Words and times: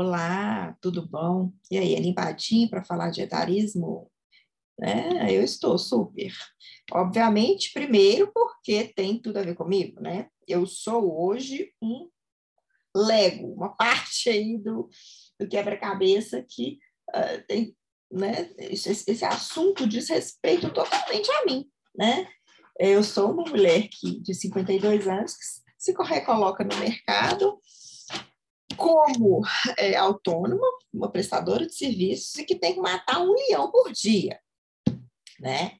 Olá, 0.00 0.76
tudo 0.80 1.04
bom? 1.04 1.52
E 1.68 1.76
aí, 1.76 1.96
animadinho 1.96 2.70
para 2.70 2.84
falar 2.84 3.10
de 3.10 3.20
etarismo? 3.20 4.08
É, 4.80 5.36
eu 5.36 5.42
estou 5.42 5.76
super. 5.76 6.32
Obviamente, 6.92 7.72
primeiro 7.72 8.30
porque 8.32 8.92
tem 8.94 9.20
tudo 9.20 9.38
a 9.38 9.42
ver 9.42 9.56
comigo, 9.56 10.00
né? 10.00 10.28
Eu 10.46 10.66
sou 10.66 11.20
hoje 11.20 11.72
um 11.82 12.08
Lego, 12.96 13.52
uma 13.54 13.70
parte 13.74 14.30
aí 14.30 14.56
do, 14.56 14.88
do 15.36 15.48
quebra-cabeça 15.48 16.46
que 16.48 16.78
uh, 17.08 17.44
tem, 17.48 17.76
né? 18.08 18.54
Esse, 18.56 18.90
esse 18.90 19.24
assunto 19.24 19.84
diz 19.84 20.08
respeito 20.10 20.72
totalmente 20.72 21.28
a 21.28 21.44
mim, 21.44 21.68
né? 21.96 22.28
Eu 22.78 23.02
sou 23.02 23.32
uma 23.32 23.50
mulher 23.50 23.88
que, 23.88 24.20
de 24.20 24.32
52 24.32 25.08
anos 25.08 25.34
que 25.34 25.44
se 25.76 25.92
recoloca 26.04 26.62
no 26.62 26.76
mercado 26.76 27.58
como 28.78 29.42
é, 29.76 29.96
autônoma, 29.96 30.66
uma 30.92 31.10
prestadora 31.10 31.66
de 31.66 31.74
serviços 31.74 32.34
e 32.36 32.44
que 32.44 32.54
tem 32.54 32.74
que 32.74 32.80
matar 32.80 33.20
um 33.20 33.34
leão 33.34 33.70
por 33.70 33.92
dia, 33.92 34.40
né? 35.38 35.76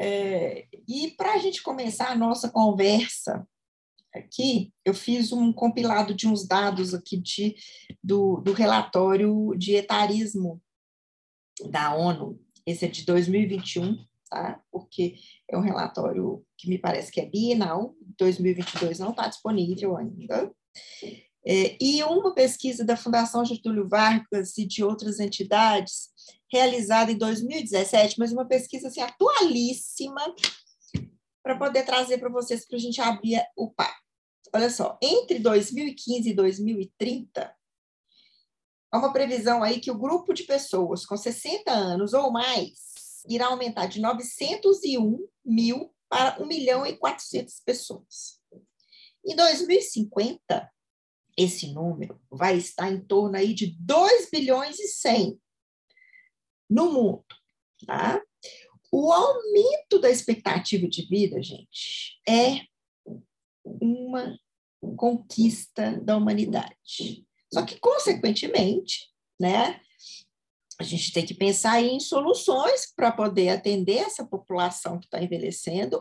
É, 0.00 0.66
e 0.86 1.10
para 1.10 1.34
a 1.34 1.38
gente 1.38 1.60
começar 1.60 2.10
a 2.10 2.16
nossa 2.16 2.48
conversa 2.48 3.46
aqui, 4.14 4.72
eu 4.84 4.94
fiz 4.94 5.32
um 5.32 5.52
compilado 5.52 6.14
de 6.14 6.28
uns 6.28 6.46
dados 6.46 6.94
aqui 6.94 7.16
de, 7.16 7.56
do, 8.02 8.36
do 8.36 8.52
relatório 8.52 9.52
de 9.56 9.74
etarismo 9.74 10.62
da 11.68 11.94
ONU, 11.94 12.40
esse 12.64 12.84
é 12.84 12.88
de 12.88 13.04
2021, 13.04 13.98
tá? 14.30 14.62
Porque 14.70 15.16
é 15.50 15.56
um 15.56 15.62
relatório 15.62 16.44
que 16.56 16.68
me 16.68 16.78
parece 16.78 17.10
que 17.10 17.20
é 17.20 17.26
bienal, 17.26 17.94
2022 18.18 18.98
não 19.00 19.10
está 19.10 19.26
disponível 19.26 19.96
ainda. 19.96 20.52
É, 21.50 21.78
e 21.80 22.04
uma 22.04 22.34
pesquisa 22.34 22.84
da 22.84 22.94
Fundação 22.94 23.42
Getúlio 23.42 23.88
Vargas 23.88 24.58
e 24.58 24.66
de 24.66 24.84
outras 24.84 25.18
entidades, 25.18 26.10
realizada 26.52 27.10
em 27.10 27.16
2017, 27.16 28.16
mas 28.18 28.32
uma 28.32 28.44
pesquisa 28.44 28.88
assim, 28.88 29.00
atualíssima, 29.00 30.34
para 31.42 31.56
poder 31.56 31.86
trazer 31.86 32.18
para 32.18 32.28
vocês, 32.28 32.66
para 32.66 32.76
a 32.76 32.80
gente 32.80 33.00
abrir 33.00 33.42
o 33.56 33.70
papo. 33.70 33.96
Olha 34.54 34.68
só, 34.68 34.98
entre 35.00 35.38
2015 35.38 36.28
e 36.28 36.34
2030, 36.34 37.54
há 38.92 38.98
uma 38.98 39.10
previsão 39.10 39.62
aí 39.62 39.80
que 39.80 39.90
o 39.90 39.98
grupo 39.98 40.34
de 40.34 40.42
pessoas 40.42 41.06
com 41.06 41.16
60 41.16 41.72
anos 41.72 42.12
ou 42.12 42.30
mais 42.30 43.22
irá 43.26 43.46
aumentar 43.46 43.86
de 43.86 44.02
901 44.02 45.26
mil 45.46 45.94
para 46.10 46.42
1 46.42 46.46
milhão 46.46 46.84
e 46.84 46.94
400 46.94 47.60
pessoas. 47.60 48.38
Em 49.24 49.34
2050, 49.34 50.70
esse 51.38 51.72
número 51.72 52.20
vai 52.28 52.58
estar 52.58 52.90
em 52.90 53.00
torno 53.00 53.36
aí 53.36 53.54
de 53.54 53.68
2 53.78 54.28
bilhões 54.30 54.78
e 54.80 54.88
100 54.88 55.40
no 56.68 56.92
mundo, 56.92 57.24
tá? 57.86 58.20
O 58.90 59.12
aumento 59.12 60.00
da 60.00 60.10
expectativa 60.10 60.88
de 60.88 61.06
vida, 61.06 61.40
gente, 61.40 62.20
é 62.28 62.62
uma 63.64 64.36
conquista 64.96 66.00
da 66.00 66.16
humanidade. 66.16 67.24
Só 67.52 67.64
que, 67.64 67.78
consequentemente, 67.78 69.08
né, 69.40 69.80
a 70.80 70.82
gente 70.82 71.12
tem 71.12 71.24
que 71.24 71.34
pensar 71.34 71.82
em 71.82 72.00
soluções 72.00 72.92
para 72.94 73.12
poder 73.12 73.50
atender 73.50 73.98
essa 73.98 74.26
população 74.26 74.98
que 74.98 75.06
está 75.06 75.22
envelhecendo 75.22 75.98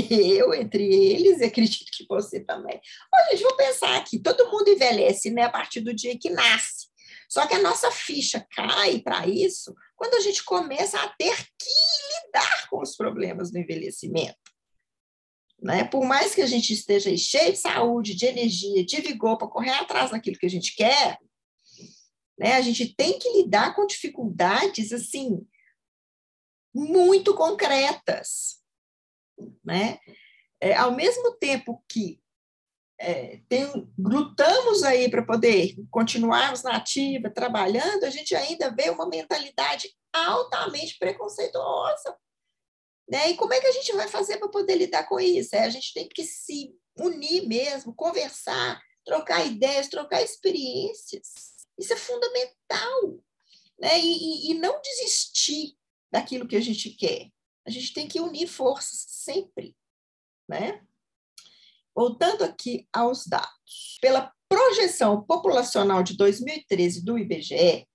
eu 0.10 0.54
entre 0.54 0.82
eles, 0.84 1.40
e 1.40 1.44
acredito 1.44 1.90
que 1.92 2.06
você 2.08 2.40
também. 2.40 2.76
Ô, 2.76 3.30
gente, 3.30 3.42
vou 3.42 3.56
pensar 3.56 3.96
aqui, 3.96 4.18
todo 4.18 4.50
mundo 4.50 4.68
envelhece 4.68 5.30
né, 5.30 5.42
a 5.42 5.50
partir 5.50 5.80
do 5.80 5.94
dia 5.94 6.18
que 6.18 6.30
nasce. 6.30 6.88
Só 7.28 7.46
que 7.46 7.54
a 7.54 7.62
nossa 7.62 7.90
ficha 7.90 8.46
cai 8.50 9.00
para 9.00 9.26
isso 9.26 9.74
quando 9.96 10.14
a 10.14 10.20
gente 10.20 10.42
começa 10.44 10.98
a 10.98 11.08
ter 11.08 11.36
que 11.36 12.26
lidar 12.26 12.68
com 12.70 12.80
os 12.80 12.96
problemas 12.96 13.50
do 13.50 13.58
envelhecimento. 13.58 14.36
Né? 15.60 15.84
Por 15.84 16.04
mais 16.04 16.34
que 16.34 16.40
a 16.40 16.46
gente 16.46 16.72
esteja 16.72 17.14
cheio 17.16 17.52
de 17.52 17.58
saúde, 17.58 18.14
de 18.14 18.26
energia, 18.26 18.84
de 18.84 19.00
vigor 19.00 19.36
para 19.36 19.48
correr 19.48 19.72
atrás 19.72 20.10
daquilo 20.10 20.38
que 20.38 20.46
a 20.46 20.50
gente 20.50 20.74
quer, 20.74 21.18
né? 22.38 22.54
a 22.54 22.60
gente 22.60 22.94
tem 22.94 23.18
que 23.18 23.28
lidar 23.42 23.74
com 23.74 23.86
dificuldades 23.86 24.92
assim 24.92 25.44
muito 26.72 27.34
concretas 27.34 28.57
né? 29.64 29.98
É, 30.60 30.74
ao 30.74 30.92
mesmo 30.92 31.32
tempo 31.36 31.82
que 31.88 32.20
é, 33.00 33.40
tem, 33.48 33.88
lutamos 33.96 34.82
aí 34.82 35.08
para 35.08 35.24
poder 35.24 35.76
continuarmos 35.90 36.64
na 36.64 36.76
ativa, 36.76 37.30
trabalhando, 37.30 38.04
a 38.04 38.10
gente 38.10 38.34
ainda 38.34 38.74
vê 38.74 38.90
uma 38.90 39.08
mentalidade 39.08 39.88
altamente 40.12 40.98
preconceituosa. 40.98 42.16
Né? 43.08 43.30
E 43.30 43.36
como 43.36 43.54
é 43.54 43.60
que 43.60 43.68
a 43.68 43.72
gente 43.72 43.92
vai 43.92 44.08
fazer 44.08 44.38
para 44.38 44.48
poder 44.48 44.74
lidar 44.76 45.04
com 45.08 45.18
isso? 45.18 45.54
É, 45.54 45.64
a 45.64 45.68
gente 45.68 45.94
tem 45.94 46.08
que 46.08 46.24
se 46.24 46.74
unir 46.98 47.46
mesmo, 47.46 47.94
conversar, 47.94 48.82
trocar 49.04 49.46
ideias, 49.46 49.88
trocar 49.88 50.20
experiências. 50.20 51.56
Isso 51.78 51.92
é 51.92 51.96
fundamental. 51.96 53.20
Né? 53.78 53.98
E, 54.00 54.50
e, 54.50 54.50
e 54.50 54.54
não 54.54 54.80
desistir 54.82 55.76
daquilo 56.10 56.48
que 56.48 56.56
a 56.56 56.60
gente 56.60 56.90
quer. 56.90 57.28
A 57.68 57.70
gente 57.70 57.92
tem 57.92 58.08
que 58.08 58.18
unir 58.18 58.46
forças 58.46 59.04
sempre, 59.08 59.76
né? 60.48 60.82
Voltando 61.94 62.42
aqui 62.42 62.88
aos 62.90 63.26
dados. 63.26 63.98
Pela 64.00 64.32
projeção 64.48 65.22
populacional 65.22 66.02
de 66.02 66.16
2013 66.16 67.04
do 67.04 67.18
IBGE, 67.18 67.86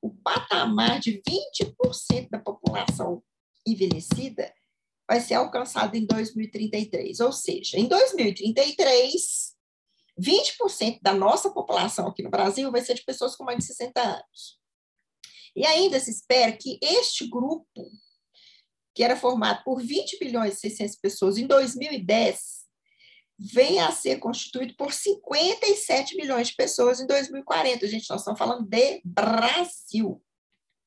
o 0.00 0.14
patamar 0.22 1.00
de 1.00 1.20
20% 1.28 2.28
da 2.30 2.38
população 2.38 3.20
envelhecida 3.66 4.54
vai 5.10 5.20
ser 5.20 5.34
alcançado 5.34 5.96
em 5.96 6.06
2033. 6.06 7.18
Ou 7.18 7.32
seja, 7.32 7.76
em 7.76 7.88
2033, 7.88 9.52
20% 10.16 11.00
da 11.02 11.12
nossa 11.12 11.50
população 11.50 12.06
aqui 12.06 12.22
no 12.22 12.30
Brasil 12.30 12.70
vai 12.70 12.82
ser 12.82 12.94
de 12.94 13.04
pessoas 13.04 13.34
com 13.34 13.42
mais 13.42 13.58
de 13.58 13.64
60 13.64 14.00
anos. 14.00 14.60
E 15.56 15.66
ainda 15.66 15.98
se 15.98 16.12
espera 16.12 16.56
que 16.56 16.78
este 16.80 17.28
grupo 17.28 17.90
que 18.98 19.04
era 19.04 19.14
formado 19.14 19.62
por 19.62 19.80
20 19.80 20.18
bilhões 20.18 20.54
e 20.54 20.60
600 20.62 20.96
pessoas 20.96 21.38
em 21.38 21.46
2010, 21.46 22.64
vem 23.38 23.78
a 23.78 23.92
ser 23.92 24.18
constituído 24.18 24.74
por 24.74 24.92
57 24.92 26.16
milhões 26.16 26.48
de 26.48 26.56
pessoas 26.56 27.00
em 27.00 27.06
2040. 27.06 27.86
Gente, 27.86 28.10
nós 28.10 28.22
estamos 28.22 28.36
falando 28.36 28.66
de 28.68 29.00
Brasil, 29.04 30.20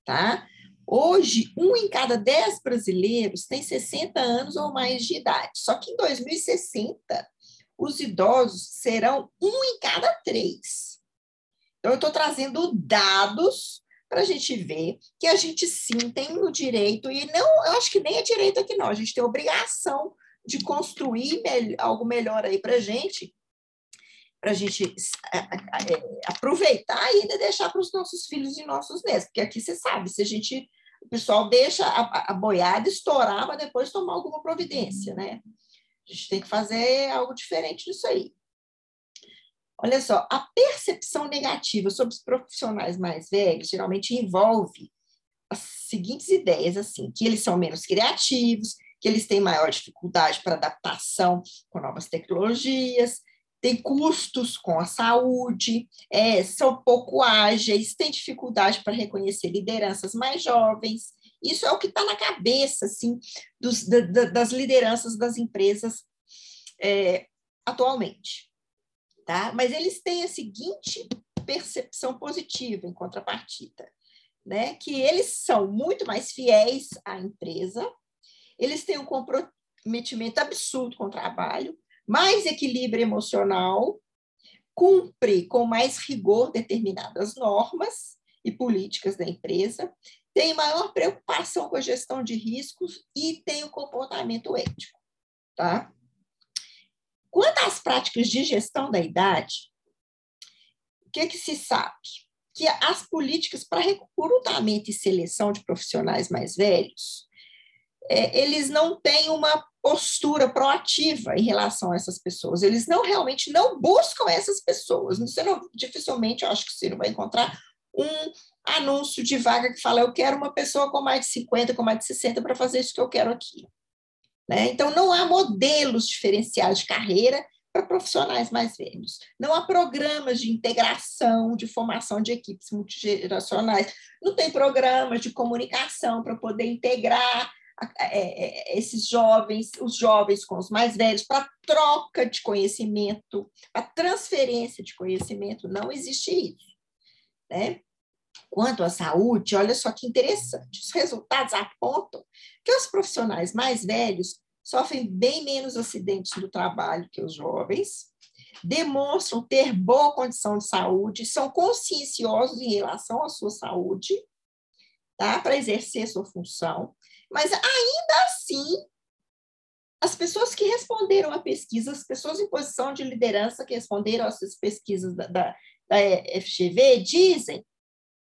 tá? 0.04 0.46
Hoje, 0.86 1.54
um 1.58 1.74
em 1.78 1.90
cada 1.90 2.18
dez 2.18 2.60
brasileiros 2.62 3.46
tem 3.46 3.64
60 3.64 4.20
anos 4.20 4.58
ou 4.58 4.74
mais 4.74 5.06
de 5.06 5.16
idade. 5.16 5.52
Só 5.56 5.76
que 5.76 5.92
em 5.92 5.96
2060, 5.96 7.00
os 7.78 8.02
idosos 8.02 8.72
serão 8.74 9.32
um 9.42 9.64
em 9.64 9.80
cada 9.80 10.14
três. 10.16 11.00
Então, 11.80 11.94
eu 11.94 11.96
estou 11.96 12.12
trazendo 12.12 12.74
dados 12.76 13.81
para 14.12 14.22
a 14.22 14.26
gente 14.26 14.58
ver 14.58 15.00
que 15.18 15.26
a 15.26 15.38
gente 15.38 15.66
sim 15.66 16.12
tem 16.12 16.38
o 16.38 16.52
direito, 16.52 17.10
e 17.10 17.26
não, 17.28 17.66
eu 17.66 17.72
acho 17.78 17.90
que 17.90 18.02
nem 18.02 18.18
é 18.18 18.22
direito 18.22 18.60
aqui 18.60 18.76
não, 18.76 18.88
a 18.88 18.94
gente 18.94 19.14
tem 19.14 19.24
a 19.24 19.26
obrigação 19.26 20.14
de 20.46 20.62
construir 20.62 21.42
algo 21.80 22.04
melhor 22.04 22.44
aí 22.44 22.60
para 22.60 22.76
a 22.76 22.80
gente, 22.80 23.34
para 24.42 24.52
a 24.52 24.54
gente 24.54 24.94
é, 25.34 25.38
é, 25.38 26.20
aproveitar 26.26 27.02
e 27.14 27.22
ainda 27.22 27.38
deixar 27.38 27.72
para 27.72 27.80
os 27.80 27.94
nossos 27.94 28.26
filhos 28.26 28.58
e 28.58 28.66
nossos 28.66 29.02
netos, 29.04 29.28
porque 29.28 29.40
aqui 29.40 29.62
você 29.62 29.78
sabe, 29.78 30.10
se 30.10 30.22
a 30.22 30.26
gente, 30.26 30.70
o 31.02 31.08
pessoal 31.08 31.48
deixa 31.48 31.88
a, 31.88 32.32
a 32.32 32.34
boiada 32.34 32.90
estourar 32.90 33.46
para 33.46 33.56
depois 33.56 33.94
tomar 33.94 34.16
alguma 34.16 34.44
providência, 34.44 35.16
né? 35.16 35.40
A 36.10 36.14
gente 36.14 36.28
tem 36.28 36.42
que 36.42 36.48
fazer 36.50 37.10
algo 37.12 37.34
diferente 37.34 37.86
disso 37.86 38.06
aí. 38.08 38.34
Olha 39.84 40.00
só, 40.00 40.28
a 40.32 40.48
percepção 40.54 41.28
negativa 41.28 41.90
sobre 41.90 42.14
os 42.14 42.22
profissionais 42.22 42.98
mais 42.98 43.30
velhos 43.30 43.68
geralmente 43.68 44.14
envolve 44.14 44.92
as 45.50 45.60
seguintes 45.90 46.30
ideias, 46.30 46.78
assim, 46.78 47.12
que 47.16 47.26
eles 47.26 47.42
são 47.42 47.58
menos 47.58 47.82
criativos, 47.82 48.76
que 49.00 49.08
eles 49.08 49.26
têm 49.26 49.42
maior 49.42 49.72
dificuldade 49.72 50.40
para 50.44 50.54
adaptação 50.54 51.42
com 51.70 51.82
novas 51.82 52.08
tecnologias, 52.08 53.22
têm 53.60 53.76
custos 53.82 54.56
com 54.56 54.80
a 54.80 54.86
saúde, 54.86 55.90
é, 56.12 56.44
são 56.44 56.82
pouco 56.84 57.22
ágeis, 57.24 57.96
têm 57.96 58.12
dificuldade 58.12 58.84
para 58.84 58.94
reconhecer 58.94 59.50
lideranças 59.50 60.14
mais 60.14 60.44
jovens. 60.44 61.14
Isso 61.44 61.66
é 61.66 61.72
o 61.72 61.80
que 61.80 61.88
está 61.88 62.06
na 62.06 62.16
cabeça 62.16 62.86
assim, 62.86 63.20
dos, 63.60 63.88
da, 63.88 64.26
das 64.26 64.52
lideranças 64.52 65.18
das 65.18 65.38
empresas 65.38 66.04
é, 66.80 67.26
atualmente 67.66 68.51
tá? 69.32 69.54
Mas 69.54 69.72
eles 69.72 70.02
têm 70.02 70.24
a 70.24 70.28
seguinte 70.28 71.08
percepção 71.46 72.20
positiva 72.20 72.86
em 72.86 72.94
contrapartida, 72.94 73.90
né? 74.46 74.76
Que 74.76 75.00
eles 75.00 75.38
são 75.38 75.72
muito 75.72 76.06
mais 76.06 76.34
fiéis 76.34 76.90
à 77.06 77.18
empresa, 77.18 77.90
eles 78.60 78.84
têm 78.84 78.98
um 78.98 79.06
comprometimento 79.06 80.42
absurdo 80.42 80.98
com 80.98 81.06
o 81.06 81.10
trabalho, 81.10 81.78
mais 82.06 82.46
equilíbrio 82.46 83.04
emocional, 83.04 84.02
cumpre 84.76 85.48
com 85.48 85.66
mais 85.66 85.98
rigor 86.00 86.52
determinadas 86.52 87.36
normas 87.36 88.18
e 88.44 88.52
políticas 88.52 89.16
da 89.16 89.24
empresa, 89.24 89.94
tem 90.34 90.54
maior 90.54 90.92
preocupação 90.92 91.70
com 91.70 91.78
a 91.78 91.82
gestão 91.82 92.22
de 92.22 92.36
riscos 92.36 93.06
e 93.16 93.42
tem 93.46 93.64
o 93.64 93.70
comportamento 93.70 94.58
ético, 94.58 95.00
tá? 95.56 95.94
Quanto 97.32 97.60
às 97.60 97.80
práticas 97.80 98.28
de 98.28 98.44
gestão 98.44 98.92
da 98.92 99.00
idade, 99.00 99.72
o 101.08 101.10
que, 101.12 101.28
que 101.28 101.38
se 101.38 101.56
sabe? 101.56 101.96
Que 102.54 102.68
as 102.68 103.08
políticas 103.08 103.64
para 103.64 103.80
recrutamento 103.80 104.92
e 104.92 104.94
seleção 104.94 105.52
de 105.52 105.64
profissionais 105.64 106.30
mais 106.30 106.56
velhos, 106.56 107.26
é, 108.10 108.42
eles 108.42 108.70
não 108.70 109.00
têm 109.00 109.30
uma 109.30 109.66
postura 109.82 110.50
proativa 110.50 111.34
em 111.36 111.44
relação 111.44 111.92
a 111.92 111.96
essas 111.96 112.20
pessoas. 112.20 112.62
Eles 112.62 112.86
não 112.88 113.04
realmente 113.04 113.52
não 113.52 113.80
buscam 113.80 114.30
essas 114.30 114.62
pessoas. 114.62 115.18
Você 115.20 115.42
não, 115.44 115.62
dificilmente, 115.74 116.44
eu 116.44 116.52
acho 116.52 116.66
que 116.66 116.74
você 116.74 116.90
não 116.90 116.98
vai 116.98 117.08
encontrar 117.08 117.58
um 117.96 118.32
anúncio 118.66 119.24
de 119.24 119.38
vaga 119.38 119.74
que 119.74 119.82
fala: 119.82 120.02
eu 120.02 120.14
quero 120.14 120.38
uma 120.38 120.54
pessoa 120.54 120.92
com 120.92 121.02
mais 121.02 121.22
de 121.22 121.28
50, 121.28 121.74
com 121.74 121.84
mais 121.84 122.00
de 122.00 122.06
60 122.06 122.42
para 122.42 122.56
fazer 122.56 122.80
isso 122.80 122.94
que 122.94 123.02
eu 123.02 123.10
quero 123.10 123.32
aqui. 123.32 123.66
Né? 124.52 124.70
Então, 124.70 124.94
não 124.94 125.14
há 125.14 125.26
modelos 125.26 126.06
diferenciados 126.06 126.80
de 126.80 126.86
carreira 126.86 127.42
para 127.72 127.86
profissionais 127.86 128.52
mais 128.52 128.76
velhos. 128.76 129.18
Não 129.40 129.54
há 129.54 129.62
programas 129.62 130.42
de 130.42 130.52
integração, 130.52 131.56
de 131.56 131.66
formação 131.66 132.22
de 132.22 132.34
equipes 132.34 132.70
multigeracionais. 132.70 133.94
Não 134.22 134.36
tem 134.36 134.52
programas 134.52 135.22
de 135.22 135.32
comunicação 135.32 136.22
para 136.22 136.36
poder 136.36 136.66
integrar 136.66 137.50
é, 137.98 138.74
é, 138.74 138.78
esses 138.78 139.08
jovens, 139.08 139.72
os 139.80 139.96
jovens 139.96 140.44
com 140.44 140.58
os 140.58 140.70
mais 140.70 140.98
velhos, 140.98 141.24
para 141.24 141.50
troca 141.66 142.26
de 142.26 142.42
conhecimento, 142.42 143.50
a 143.74 143.82
transferência 143.82 144.84
de 144.84 144.94
conhecimento. 144.96 145.70
Não 145.70 145.90
existe 145.94 146.30
isso. 146.30 146.76
Né? 147.50 147.80
Quanto 148.50 148.84
à 148.84 148.90
saúde, 148.90 149.56
olha 149.56 149.74
só 149.74 149.94
que 149.94 150.06
interessante, 150.06 150.82
os 150.82 150.92
resultados 150.92 151.54
apontam 151.54 152.22
que 152.66 152.72
os 152.74 152.86
profissionais 152.86 153.54
mais 153.54 153.86
velhos 153.86 154.41
sofrem 154.64 155.08
bem 155.08 155.44
menos 155.44 155.76
acidentes 155.76 156.32
do 156.40 156.50
trabalho 156.50 157.10
que 157.12 157.24
os 157.24 157.34
jovens, 157.34 158.12
demonstram 158.64 159.42
ter 159.42 159.74
boa 159.74 160.14
condição 160.14 160.58
de 160.58 160.68
saúde, 160.68 161.26
são 161.26 161.50
conscienciosos 161.50 162.60
em 162.62 162.74
relação 162.74 163.24
à 163.24 163.30
sua 163.30 163.50
saúde, 163.50 164.14
tá? 165.18 165.40
para 165.40 165.56
exercer 165.56 166.08
sua 166.08 166.26
função, 166.26 166.96
mas 167.32 167.52
ainda 167.52 168.26
assim, 168.26 168.86
as 170.04 170.16
pessoas 170.16 170.54
que 170.54 170.66
responderam 170.66 171.32
à 171.32 171.40
pesquisa, 171.40 171.92
as 171.92 172.04
pessoas 172.04 172.40
em 172.40 172.50
posição 172.50 172.94
de 172.94 173.04
liderança 173.04 173.66
que 173.66 173.74
responderam 173.74 174.26
essas 174.26 174.56
pesquisas 174.56 175.16
da, 175.16 175.28
da, 175.28 175.56
da 175.88 175.98
FGV, 176.42 177.02
dizem 177.02 177.66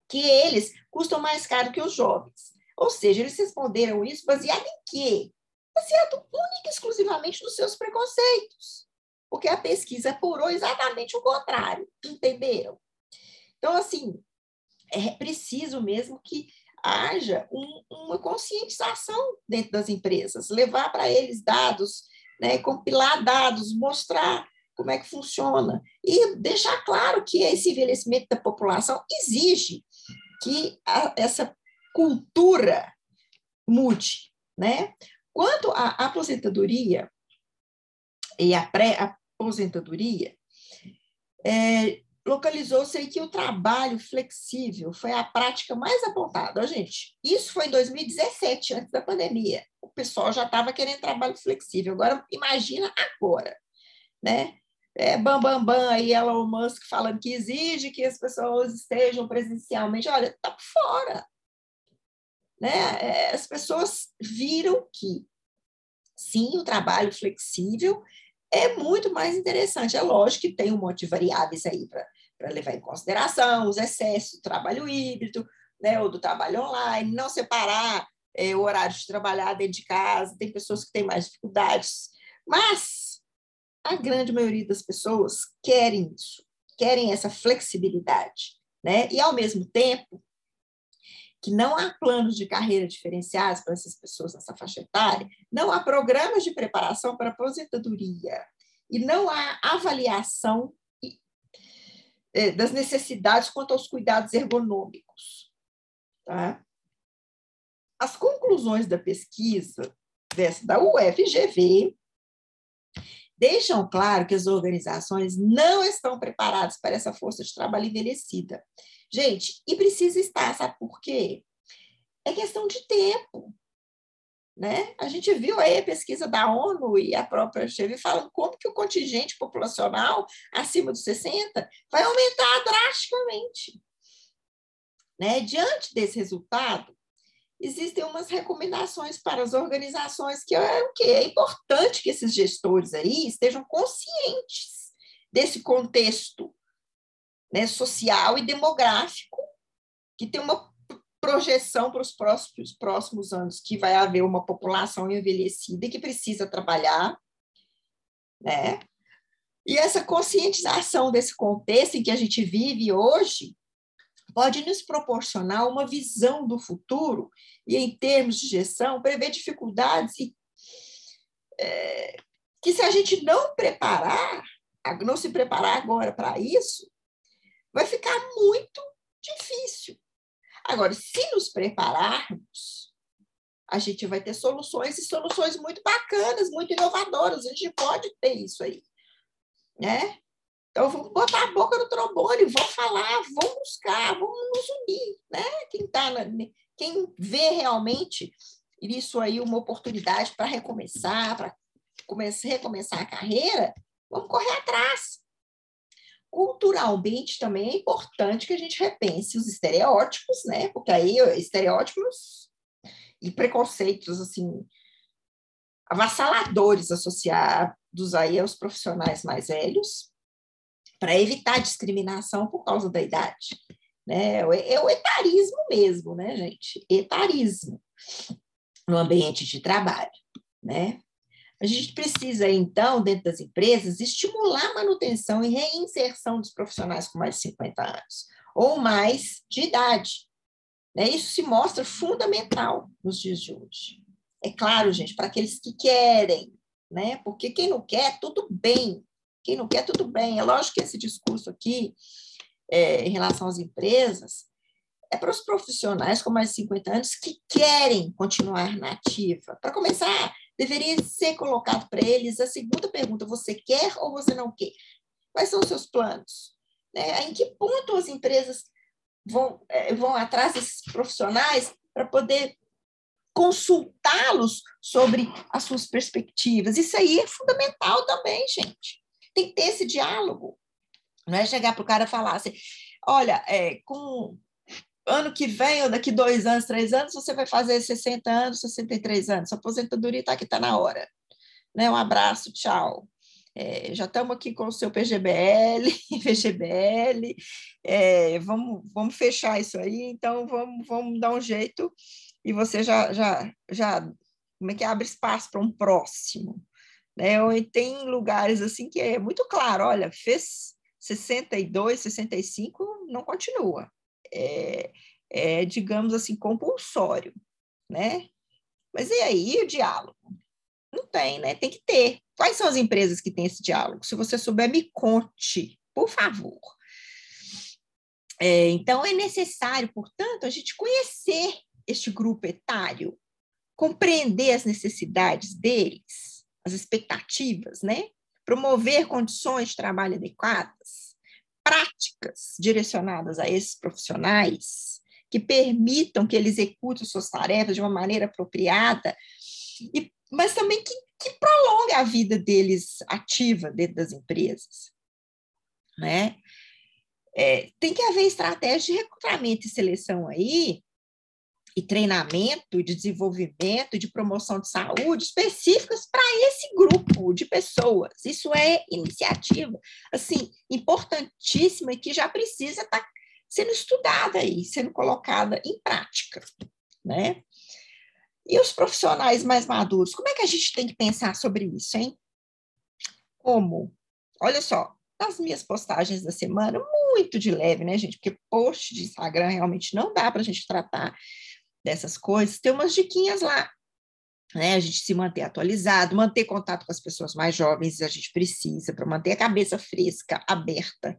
que 0.09 0.21
eles 0.21 0.73
custam 0.91 1.21
mais 1.21 1.47
caro 1.47 1.73
que 1.73 1.81
os 1.81 1.95
jovens. 1.95 2.53
Ou 2.77 2.91
seja, 2.91 3.21
eles 3.21 3.39
responderam 3.39 4.05
isso 4.05 4.27
baseado 4.27 4.65
em 4.67 4.81
quê? 4.87 5.33
Baseado 5.75 6.17
única 6.17 6.67
e 6.67 6.69
exclusivamente 6.69 7.43
nos 7.43 7.55
seus 7.55 7.77
preconceitos. 7.77 8.89
Porque 9.31 9.49
a 9.49 9.57
pesquisa 9.57 10.11
apurou 10.11 10.51
exatamente 10.51 11.17
o 11.17 11.23
contrário, 11.23 11.89
entenderam? 12.05 12.79
Então, 13.59 13.75
assim, 13.77 14.23
é 14.93 15.11
preciso 15.13 15.81
mesmo 15.81 16.21
que 16.25 16.49
haja 16.83 17.47
um, 17.53 17.83
uma 17.91 18.19
conscientização 18.19 19.37
dentro 19.49 19.71
das 19.71 19.89
empresas, 19.89 20.49
levar 20.49 20.91
para 20.91 21.11
eles 21.11 21.43
dados, 21.43 22.05
né, 22.41 22.59
compilar 22.59 23.23
dados, 23.23 23.77
mostrar 23.77 24.49
como 24.75 24.91
é 24.91 24.99
que 24.99 25.09
funciona 25.09 25.83
e 26.03 26.37
deixar 26.37 26.83
claro 26.85 27.23
que 27.23 27.43
esse 27.43 27.71
envelhecimento 27.71 28.27
da 28.31 28.41
população 28.41 29.03
exige 29.21 29.85
que 30.43 30.81
a, 30.87 31.15
essa 31.17 31.55
cultura 31.95 32.91
mude, 33.69 34.33
né? 34.59 34.95
Quanto 35.33 35.71
à 35.73 35.89
aposentadoria 35.91 37.11
e 38.39 38.55
à 38.55 38.67
pré-aposentadoria, 38.67 40.35
é, 41.45 42.03
localizou-se 42.27 43.07
que 43.07 43.21
o 43.21 43.31
trabalho 43.31 43.99
flexível 43.99 44.93
foi 44.93 45.13
a 45.13 45.25
prática 45.25 45.75
mais 45.75 46.03
apontada. 46.05 46.67
gente, 46.67 47.17
isso 47.23 47.53
foi 47.53 47.67
em 47.67 47.71
2017, 47.71 48.75
antes 48.75 48.91
da 48.91 49.01
pandemia. 49.01 49.65
O 49.81 49.89
pessoal 49.89 50.33
já 50.33 50.45
estava 50.45 50.73
querendo 50.73 51.01
trabalho 51.01 51.37
flexível. 51.37 51.95
Agora, 51.95 52.25
imagina 52.31 52.93
agora, 52.97 53.57
né? 54.23 54.55
É, 54.95 55.17
bam, 55.17 55.41
bam, 55.41 55.65
bam, 55.65 55.89
aí 55.89 56.13
Elon 56.13 56.47
Musk 56.47 56.83
falando 56.89 57.21
que 57.21 57.33
exige 57.33 57.91
que 57.91 58.05
as 58.05 58.19
pessoas 58.19 58.75
estejam 58.75 59.27
presencialmente. 59.27 60.09
Olha, 60.09 60.27
está 60.27 60.57
fora. 60.59 61.25
Né? 62.61 62.69
É, 63.01 63.35
as 63.35 63.47
pessoas 63.47 64.09
viram 64.21 64.87
que, 64.93 65.27
sim, 66.17 66.59
o 66.59 66.65
trabalho 66.65 67.13
flexível 67.13 68.03
é 68.53 68.77
muito 68.77 69.13
mais 69.13 69.37
interessante. 69.37 69.97
É 69.97 70.03
lógico 70.03 70.43
que 70.43 70.55
tem 70.55 70.73
um 70.73 70.79
monte 70.79 71.01
de 71.01 71.07
variáveis 71.07 71.65
aí 71.67 71.89
para 71.89 72.51
levar 72.51 72.75
em 72.75 72.81
consideração, 72.81 73.69
os 73.69 73.77
excessos 73.77 74.39
do 74.39 74.43
trabalho 74.43 74.89
híbrido, 74.89 75.47
né, 75.81 76.01
ou 76.01 76.11
do 76.11 76.21
trabalho 76.21 76.61
online, 76.61 77.15
não 77.15 77.29
separar 77.29 78.07
é, 78.37 78.55
o 78.55 78.63
horário 78.63 78.95
de 78.95 79.07
trabalhar 79.07 79.55
dentro 79.55 79.81
de 79.81 79.85
casa, 79.85 80.37
tem 80.39 80.53
pessoas 80.53 80.85
que 80.85 80.93
têm 80.93 81.05
mais 81.05 81.27
dificuldades, 81.27 82.11
mas 82.47 83.21
a 83.85 83.97
grande 83.97 84.33
maioria 84.33 84.67
das 84.67 84.83
pessoas 84.83 85.39
querem 85.63 86.13
isso, 86.15 86.45
querem 86.77 87.13
essa 87.13 87.31
flexibilidade, 87.31 88.59
né? 88.85 89.09
E 89.11 89.21
ao 89.21 89.33
mesmo 89.33 89.65
tempo 89.65 90.23
que 91.43 91.51
não 91.51 91.77
há 91.77 91.95
planos 91.95 92.37
de 92.37 92.47
carreira 92.47 92.87
diferenciados 92.87 93.63
para 93.63 93.73
essas 93.73 93.99
pessoas 93.99 94.35
nessa 94.35 94.57
faixa 94.57 94.81
etária, 94.81 95.29
não 95.51 95.73
há 95.73 95.83
programas 95.83 96.45
de 96.45 96.53
preparação 96.53 97.17
para 97.17 97.31
aposentadoria 97.31 98.47
e 98.91 98.99
não 98.99 99.31
há 99.31 99.59
avaliação 99.63 100.75
é, 102.35 102.51
das 102.53 102.73
necessidades 102.73 103.51
quanto 103.51 103.73
aos 103.73 103.89
cuidados 103.89 104.33
ergonômicos. 104.35 105.51
Tá? 106.27 106.63
As 107.99 108.17
conclusões 108.17 108.87
da 108.87 108.99
pesquisa 108.99 109.95
dessa 110.35 110.67
da 110.67 110.79
UFGV 110.81 111.97
deixam 113.37 113.89
claro 113.89 114.27
que 114.27 114.35
as 114.35 114.47
organizações 114.47 115.37
não 115.39 115.83
estão 115.83 116.21
preparadas 116.21 116.79
para 116.79 116.95
essa 116.95 117.13
força 117.13 117.43
de 117.43 117.55
trabalho 117.55 117.87
envelhecida. 117.87 118.63
Gente, 119.13 119.63
e 119.67 119.75
precisa 119.75 120.21
estar, 120.21 120.55
sabe 120.55 120.79
por 120.79 121.01
quê? 121.01 121.45
É 122.25 122.33
questão 122.33 122.69
de 122.69 122.87
tempo. 122.87 123.55
Né? 124.57 124.95
A 125.01 125.09
gente 125.09 125.33
viu 125.35 125.59
aí 125.59 125.79
a 125.79 125.83
pesquisa 125.83 126.29
da 126.29 126.53
ONU 126.53 126.99
e 126.99 127.15
a 127.15 127.25
própria 127.25 127.67
Chevy 127.67 127.97
falando 127.97 128.31
como 128.31 128.59
que 128.59 128.69
o 128.69 128.75
contingente 128.75 129.39
populacional 129.39 130.27
acima 130.53 130.93
dos 130.93 131.03
60 131.03 131.69
vai 131.91 132.03
aumentar 132.03 132.65
drasticamente. 132.65 133.83
Né? 135.19 135.41
Diante 135.41 135.95
desse 135.95 136.19
resultado, 136.19 136.95
existem 137.59 138.05
umas 138.05 138.29
recomendações 138.29 139.19
para 139.19 139.43
as 139.43 139.55
organizações 139.55 140.45
que 140.45 140.55
é 140.55 140.83
o 140.83 140.93
que 140.93 141.05
é 141.05 141.25
importante 141.25 142.03
que 142.03 142.11
esses 142.11 142.35
gestores 142.35 142.95
aí 142.95 143.27
estejam 143.27 143.65
conscientes 143.65 144.93
desse 145.33 145.63
contexto 145.63 146.55
né, 147.53 147.67
social 147.67 148.39
e 148.39 148.47
demográfico, 148.47 149.39
que 150.19 150.27
tem 150.27 150.41
uma 150.41 150.71
projeção 151.21 151.91
para 151.91 152.01
os 152.01 152.13
próximos, 152.13 152.73
próximos 152.73 153.33
anos, 153.33 153.61
que 153.61 153.77
vai 153.77 153.95
haver 153.95 154.23
uma 154.23 154.45
população 154.45 155.11
envelhecida 155.11 155.89
que 155.89 155.99
precisa 155.99 156.47
trabalhar, 156.47 157.19
né? 158.41 158.81
E 159.67 159.77
essa 159.77 160.03
conscientização 160.03 161.13
desse 161.13 161.37
contexto 161.37 161.97
em 161.97 162.03
que 162.03 162.11
a 162.11 162.17
gente 162.17 162.43
vive 162.43 162.93
hoje 162.93 163.55
pode 164.35 164.65
nos 164.65 164.81
proporcionar 164.81 165.69
uma 165.69 165.87
visão 165.87 166.47
do 166.47 166.59
futuro 166.59 167.31
e, 167.67 167.77
em 167.77 167.97
termos 167.97 168.41
de 168.41 168.49
gestão, 168.49 169.03
prever 169.03 169.31
dificuldades 169.31 170.19
e, 170.19 170.35
é, 171.61 172.17
que, 172.63 172.73
se 172.73 172.81
a 172.81 172.91
gente 172.91 173.23
não 173.23 173.55
preparar, 173.55 174.43
não 175.03 175.17
se 175.17 175.29
preparar 175.29 175.77
agora 175.77 176.13
para 176.13 176.39
isso, 176.39 176.90
vai 177.73 177.87
ficar 177.87 178.19
muito 178.37 178.81
difícil. 179.23 179.99
Agora, 180.65 180.93
se 180.93 181.31
nos 181.33 181.49
prepararmos, 181.49 182.93
a 183.69 183.79
gente 183.79 184.07
vai 184.07 184.21
ter 184.21 184.35
soluções 184.35 184.99
e 184.99 185.07
soluções 185.07 185.57
muito 185.57 185.81
bacanas, 185.83 186.51
muito 186.51 186.73
inovadoras. 186.73 187.47
A 187.47 187.51
gente 187.51 187.71
pode 187.71 188.13
ter 188.21 188.35
isso 188.35 188.63
aí, 188.65 188.83
né? 189.79 190.19
Então, 190.71 190.89
vamos 190.89 191.13
botar 191.13 191.43
a 191.43 191.53
boca 191.53 191.77
no 191.79 191.89
trombone, 191.89 192.45
vamos 192.45 192.75
falar, 192.75 193.23
vamos 193.35 193.55
buscar, 193.59 194.15
vamos 194.15 194.39
nos 194.55 194.69
unir, 194.69 195.19
né? 195.31 195.45
Quem, 195.71 195.87
tá 195.89 196.11
na, 196.11 196.25
quem 196.77 197.13
vê 197.19 197.51
realmente 197.51 198.33
isso 198.81 199.21
aí 199.21 199.41
uma 199.41 199.59
oportunidade 199.59 200.33
para 200.37 200.47
recomeçar, 200.47 201.37
para 201.37 201.57
recomeçar 202.45 203.01
a 203.01 203.07
carreira, 203.07 203.75
vamos 204.09 204.29
correr 204.29 204.51
atrás. 204.53 205.21
Culturalmente 206.31 207.39
também 207.39 207.71
é 207.71 207.77
importante 207.77 208.47
que 208.47 208.53
a 208.53 208.59
gente 208.59 208.79
repense 208.79 209.37
os 209.37 209.47
estereótipos, 209.47 210.45
né? 210.47 210.69
Porque 210.69 210.93
aí 210.93 211.17
estereótipos 211.37 212.49
e 213.21 213.31
preconceitos 213.31 214.21
assim 214.21 214.67
avassaladores 215.91 216.93
associados 216.93 218.15
aí 218.17 218.39
aos 218.39 218.55
profissionais 218.55 219.25
mais 219.25 219.49
velhos, 219.49 220.09
para 221.01 221.19
evitar 221.19 221.59
discriminação 221.59 222.47
por 222.47 222.63
causa 222.63 222.89
da 222.89 223.03
idade. 223.03 223.59
Né? 224.07 224.41
É 224.41 224.81
o 224.81 224.89
etarismo 224.89 225.59
mesmo, 225.69 226.15
né, 226.15 226.37
gente? 226.37 226.87
Etarismo 226.89 227.83
no 228.89 228.99
ambiente 228.99 229.45
de 229.45 229.61
trabalho, 229.61 230.11
né? 230.63 231.01
A 231.63 231.67
gente 231.67 231.93
precisa, 231.93 232.49
então, 232.49 233.03
dentro 233.03 233.25
das 233.25 233.41
empresas, 233.41 234.01
estimular 234.01 234.65
a 234.71 234.75
manutenção 234.75 235.45
e 235.45 235.49
reinserção 235.49 236.41
dos 236.41 236.53
profissionais 236.53 237.07
com 237.09 237.19
mais 237.19 237.37
de 237.37 237.43
50 237.43 237.83
anos 237.83 238.29
ou 238.55 238.79
mais 238.79 239.43
de 239.51 239.63
idade. 239.63 240.27
Né? 240.95 241.09
Isso 241.09 241.33
se 241.33 241.43
mostra 241.43 241.85
fundamental 241.85 242.91
nos 243.05 243.21
dias 243.21 243.41
de 243.41 243.55
hoje. 243.55 244.03
É 244.43 244.51
claro, 244.51 244.93
gente, 244.93 245.15
para 245.15 245.27
aqueles 245.27 245.61
que 245.61 245.75
querem, 245.75 246.53
né? 246.91 247.19
Porque 247.19 247.51
quem 247.51 247.69
não 247.69 247.81
quer, 247.81 248.19
tudo 248.21 248.49
bem. 248.51 249.05
Quem 249.45 249.57
não 249.57 249.69
quer, 249.69 249.85
tudo 249.85 250.09
bem. 250.09 250.39
É 250.39 250.43
lógico 250.43 250.75
que 250.75 250.81
esse 250.81 250.99
discurso 250.99 251.51
aqui, 251.51 251.95
é, 252.71 253.05
em 253.05 253.11
relação 253.11 253.47
às 253.47 253.59
empresas, 253.59 254.47
é 255.13 255.17
para 255.17 255.31
os 255.31 255.41
profissionais 255.41 256.23
com 256.23 256.31
mais 256.31 256.51
de 256.51 256.57
50 256.57 256.93
anos 256.95 257.15
que 257.17 257.39
querem 257.49 258.13
continuar 258.13 258.77
na 258.79 258.93
ativa. 258.93 259.59
Para 259.61 259.73
começar, 259.73 260.35
deveria 260.61 261.03
ser 261.03 261.37
colocado 261.37 261.89
para 261.89 262.07
eles 262.07 262.39
a 262.39 262.47
segunda 262.47 262.87
pergunta: 262.89 263.25
você 263.25 263.55
quer 263.55 263.97
ou 263.97 264.13
você 264.13 264.35
não 264.35 264.53
quer? 264.53 264.73
Quais 265.33 265.49
são 265.49 265.61
os 265.61 265.67
seus 265.67 265.87
planos? 265.87 266.55
Né? 266.95 267.23
Em 267.23 267.33
que 267.33 267.47
ponto 267.59 267.97
as 267.97 268.09
empresas 268.09 268.65
vão, 269.25 269.65
é, 269.71 269.95
vão 269.95 270.15
atrás 270.15 270.53
desses 270.53 270.83
profissionais 270.93 271.75
para 271.95 272.07
poder 272.07 272.59
consultá-los 273.33 274.63
sobre 274.83 275.33
as 275.51 275.65
suas 275.65 275.87
perspectivas? 275.87 276.77
Isso 276.77 276.95
aí 276.95 277.21
é 277.21 277.27
fundamental 277.27 278.05
também, 278.05 278.47
gente. 278.49 279.03
Tem 279.35 279.49
que 279.49 279.55
ter 279.55 279.69
esse 279.69 279.87
diálogo. 279.87 280.59
Não 281.27 281.39
é 281.39 281.47
chegar 281.47 281.75
para 281.75 281.83
o 281.83 281.87
cara 281.87 282.05
e 282.05 282.09
falar 282.09 282.35
assim: 282.35 282.53
olha, 283.07 283.43
é, 283.49 283.77
com 283.87 284.39
ano 285.07 285.33
que 285.33 285.47
vem, 285.47 285.83
ou 285.83 285.91
daqui 285.91 286.13
dois 286.13 286.47
anos, 286.47 286.67
três 286.67 286.93
anos, 286.93 287.13
você 287.13 287.35
vai 287.35 287.47
fazer 287.47 287.81
60 287.81 288.31
anos, 288.31 288.61
63 288.61 289.31
anos. 289.31 289.49
Sua 289.49 289.59
aposentadoria 289.59 290.21
está 290.21 290.33
aqui, 290.33 290.45
está 290.45 290.61
na 290.61 290.79
hora. 290.79 291.09
Né? 291.75 291.91
Um 291.91 291.97
abraço, 291.97 292.53
tchau. 292.53 293.09
É, 293.55 293.95
já 293.95 294.05
estamos 294.05 294.37
aqui 294.37 294.53
com 294.55 294.67
o 294.67 294.73
seu 294.73 294.91
PGBL, 294.91 295.91
PGBL, 296.23 297.35
é, 297.83 298.39
vamos, 298.39 298.83
vamos 298.95 299.17
fechar 299.17 299.61
isso 299.61 299.77
aí, 299.77 300.03
então 300.03 300.47
vamos, 300.47 300.87
vamos 300.87 301.19
dar 301.19 301.33
um 301.33 301.41
jeito 301.41 301.93
e 302.45 302.53
você 302.53 302.85
já, 302.85 303.13
já, 303.13 303.53
já 303.69 304.01
como 304.57 304.71
é 304.71 304.75
que 304.75 304.85
abre 304.85 305.05
espaço 305.05 305.51
para 305.51 305.61
um 305.61 305.71
próximo. 305.71 306.63
Né? 307.17 307.39
Tem 307.73 308.05
lugares 308.05 308.63
assim 308.63 308.89
que 308.89 309.01
é 309.01 309.19
muito 309.19 309.45
claro, 309.49 309.85
olha, 309.85 310.13
fez 310.13 310.75
62, 311.01 311.99
65, 311.99 313.07
não 313.09 313.25
continua 313.25 313.91
é, 314.33 314.93
é, 315.31 315.65
digamos 315.65 316.15
assim, 316.15 316.37
compulsório, 316.37 317.35
né? 317.89 318.29
Mas 318.93 319.11
e 319.11 319.23
aí 319.23 319.59
o 319.63 319.67
diálogo? 319.67 320.17
Não 320.93 321.07
tem, 321.07 321.39
né? 321.39 321.55
Tem 321.55 321.71
que 321.71 321.83
ter. 321.87 322.19
Quais 322.37 322.57
são 322.57 322.67
as 322.67 322.77
empresas 322.77 323.21
que 323.21 323.31
têm 323.31 323.47
esse 323.47 323.63
diálogo? 323.63 324.05
Se 324.05 324.15
você 324.15 324.37
souber, 324.37 324.69
me 324.69 324.91
conte, 324.93 325.79
por 325.95 326.09
favor. 326.09 326.61
É, 328.41 328.69
então, 328.71 329.05
é 329.05 329.13
necessário, 329.13 329.93
portanto, 329.93 330.45
a 330.45 330.51
gente 330.51 330.75
conhecer 330.75 331.55
este 331.87 332.11
grupo 332.11 332.47
etário, 332.47 333.19
compreender 333.77 334.53
as 334.53 334.65
necessidades 334.65 335.55
deles, 335.55 336.45
as 336.65 336.73
expectativas, 336.73 337.83
né? 337.83 338.09
Promover 338.45 339.07
condições 339.07 339.69
de 339.69 339.77
trabalho 339.77 340.17
adequadas, 340.17 341.10
práticas 341.71 342.57
direcionadas 342.59 343.39
a 343.39 343.49
esses 343.49 343.77
profissionais 343.77 345.01
que 345.31 345.39
permitam 345.39 346.27
que 346.27 346.35
eles 346.35 346.59
executem 346.59 347.07
suas 347.07 347.31
tarefas 347.31 347.77
de 347.77 347.81
uma 347.81 347.89
maneira 347.89 348.25
apropriada, 348.25 349.17
e, 349.95 350.13
mas 350.33 350.53
também 350.53 350.83
que, 350.83 350.93
que 351.21 351.39
prolongue 351.39 351.93
a 351.93 352.03
vida 352.03 352.37
deles 352.37 352.97
ativa 353.07 353.71
dentro 353.71 353.95
das 353.95 354.13
empresas. 354.13 354.91
Né? 355.97 356.35
É, 357.37 357.71
tem 357.79 357.95
que 357.95 358.03
haver 358.03 358.27
estratégia 358.27 358.95
de 358.95 359.01
recrutamento 359.03 359.69
e 359.69 359.71
seleção 359.71 360.27
aí 360.27 360.83
e 361.77 361.83
treinamento, 361.83 362.83
de 362.83 362.95
desenvolvimento, 362.95 363.99
de 363.99 364.11
promoção 364.11 364.61
de 364.61 364.69
saúde 364.69 365.25
específicas 365.25 366.09
para 366.11 366.23
esse 366.47 366.75
grupo 366.75 367.33
de 367.33 367.45
pessoas. 367.45 368.13
Isso 368.25 368.53
é 368.55 368.85
iniciativa, 368.91 369.79
assim, 370.13 370.51
importantíssima 370.71 371.93
e 371.93 371.97
que 371.99 372.13
já 372.13 372.29
precisa 372.29 372.83
estar 372.83 373.01
tá 373.01 373.09
sendo 373.49 373.71
estudada 373.71 374.43
e 374.43 374.65
sendo 374.65 374.93
colocada 374.93 375.61
em 375.65 375.81
prática, 375.81 376.43
né? 377.05 377.43
E 378.47 378.59
os 378.59 378.73
profissionais 378.73 379.45
mais 379.45 379.67
maduros, 379.67 380.15
como 380.15 380.29
é 380.29 380.35
que 380.35 380.43
a 380.43 380.47
gente 380.47 380.73
tem 380.73 380.87
que 380.87 380.95
pensar 380.95 381.35
sobre 381.35 381.65
isso, 381.67 381.97
hein? 381.97 382.17
Como? 383.39 383.95
Olha 384.43 384.61
só, 384.61 384.95
nas 385.21 385.39
minhas 385.39 385.63
postagens 385.63 386.23
da 386.23 386.33
semana, 386.33 386.81
muito 387.13 387.39
de 387.39 387.51
leve, 387.51 387.85
né, 387.85 387.99
gente? 387.99 388.19
Porque 388.19 388.39
post 388.49 388.95
de 388.95 389.03
Instagram 389.03 389.49
realmente 389.49 389.95
não 389.95 390.15
dá 390.15 390.31
para 390.31 390.41
a 390.41 390.45
gente 390.45 390.67
tratar 390.67 391.15
dessas 391.85 392.17
coisas, 392.19 392.59
tem 392.59 392.73
umas 392.73 392.95
diquinhas 392.95 393.41
lá. 393.41 393.71
Né? 394.55 394.75
A 394.75 394.81
gente 394.81 395.01
se 395.01 395.15
manter 395.15 395.43
atualizado, 395.43 396.17
manter 396.17 396.45
contato 396.45 396.85
com 396.85 396.93
as 396.93 397.01
pessoas 397.01 397.35
mais 397.35 397.55
jovens, 397.55 398.01
a 398.01 398.09
gente 398.09 398.33
precisa, 398.33 398.93
para 398.93 399.07
manter 399.07 399.33
a 399.33 399.37
cabeça 399.37 399.79
fresca, 399.79 400.45
aberta, 400.49 401.17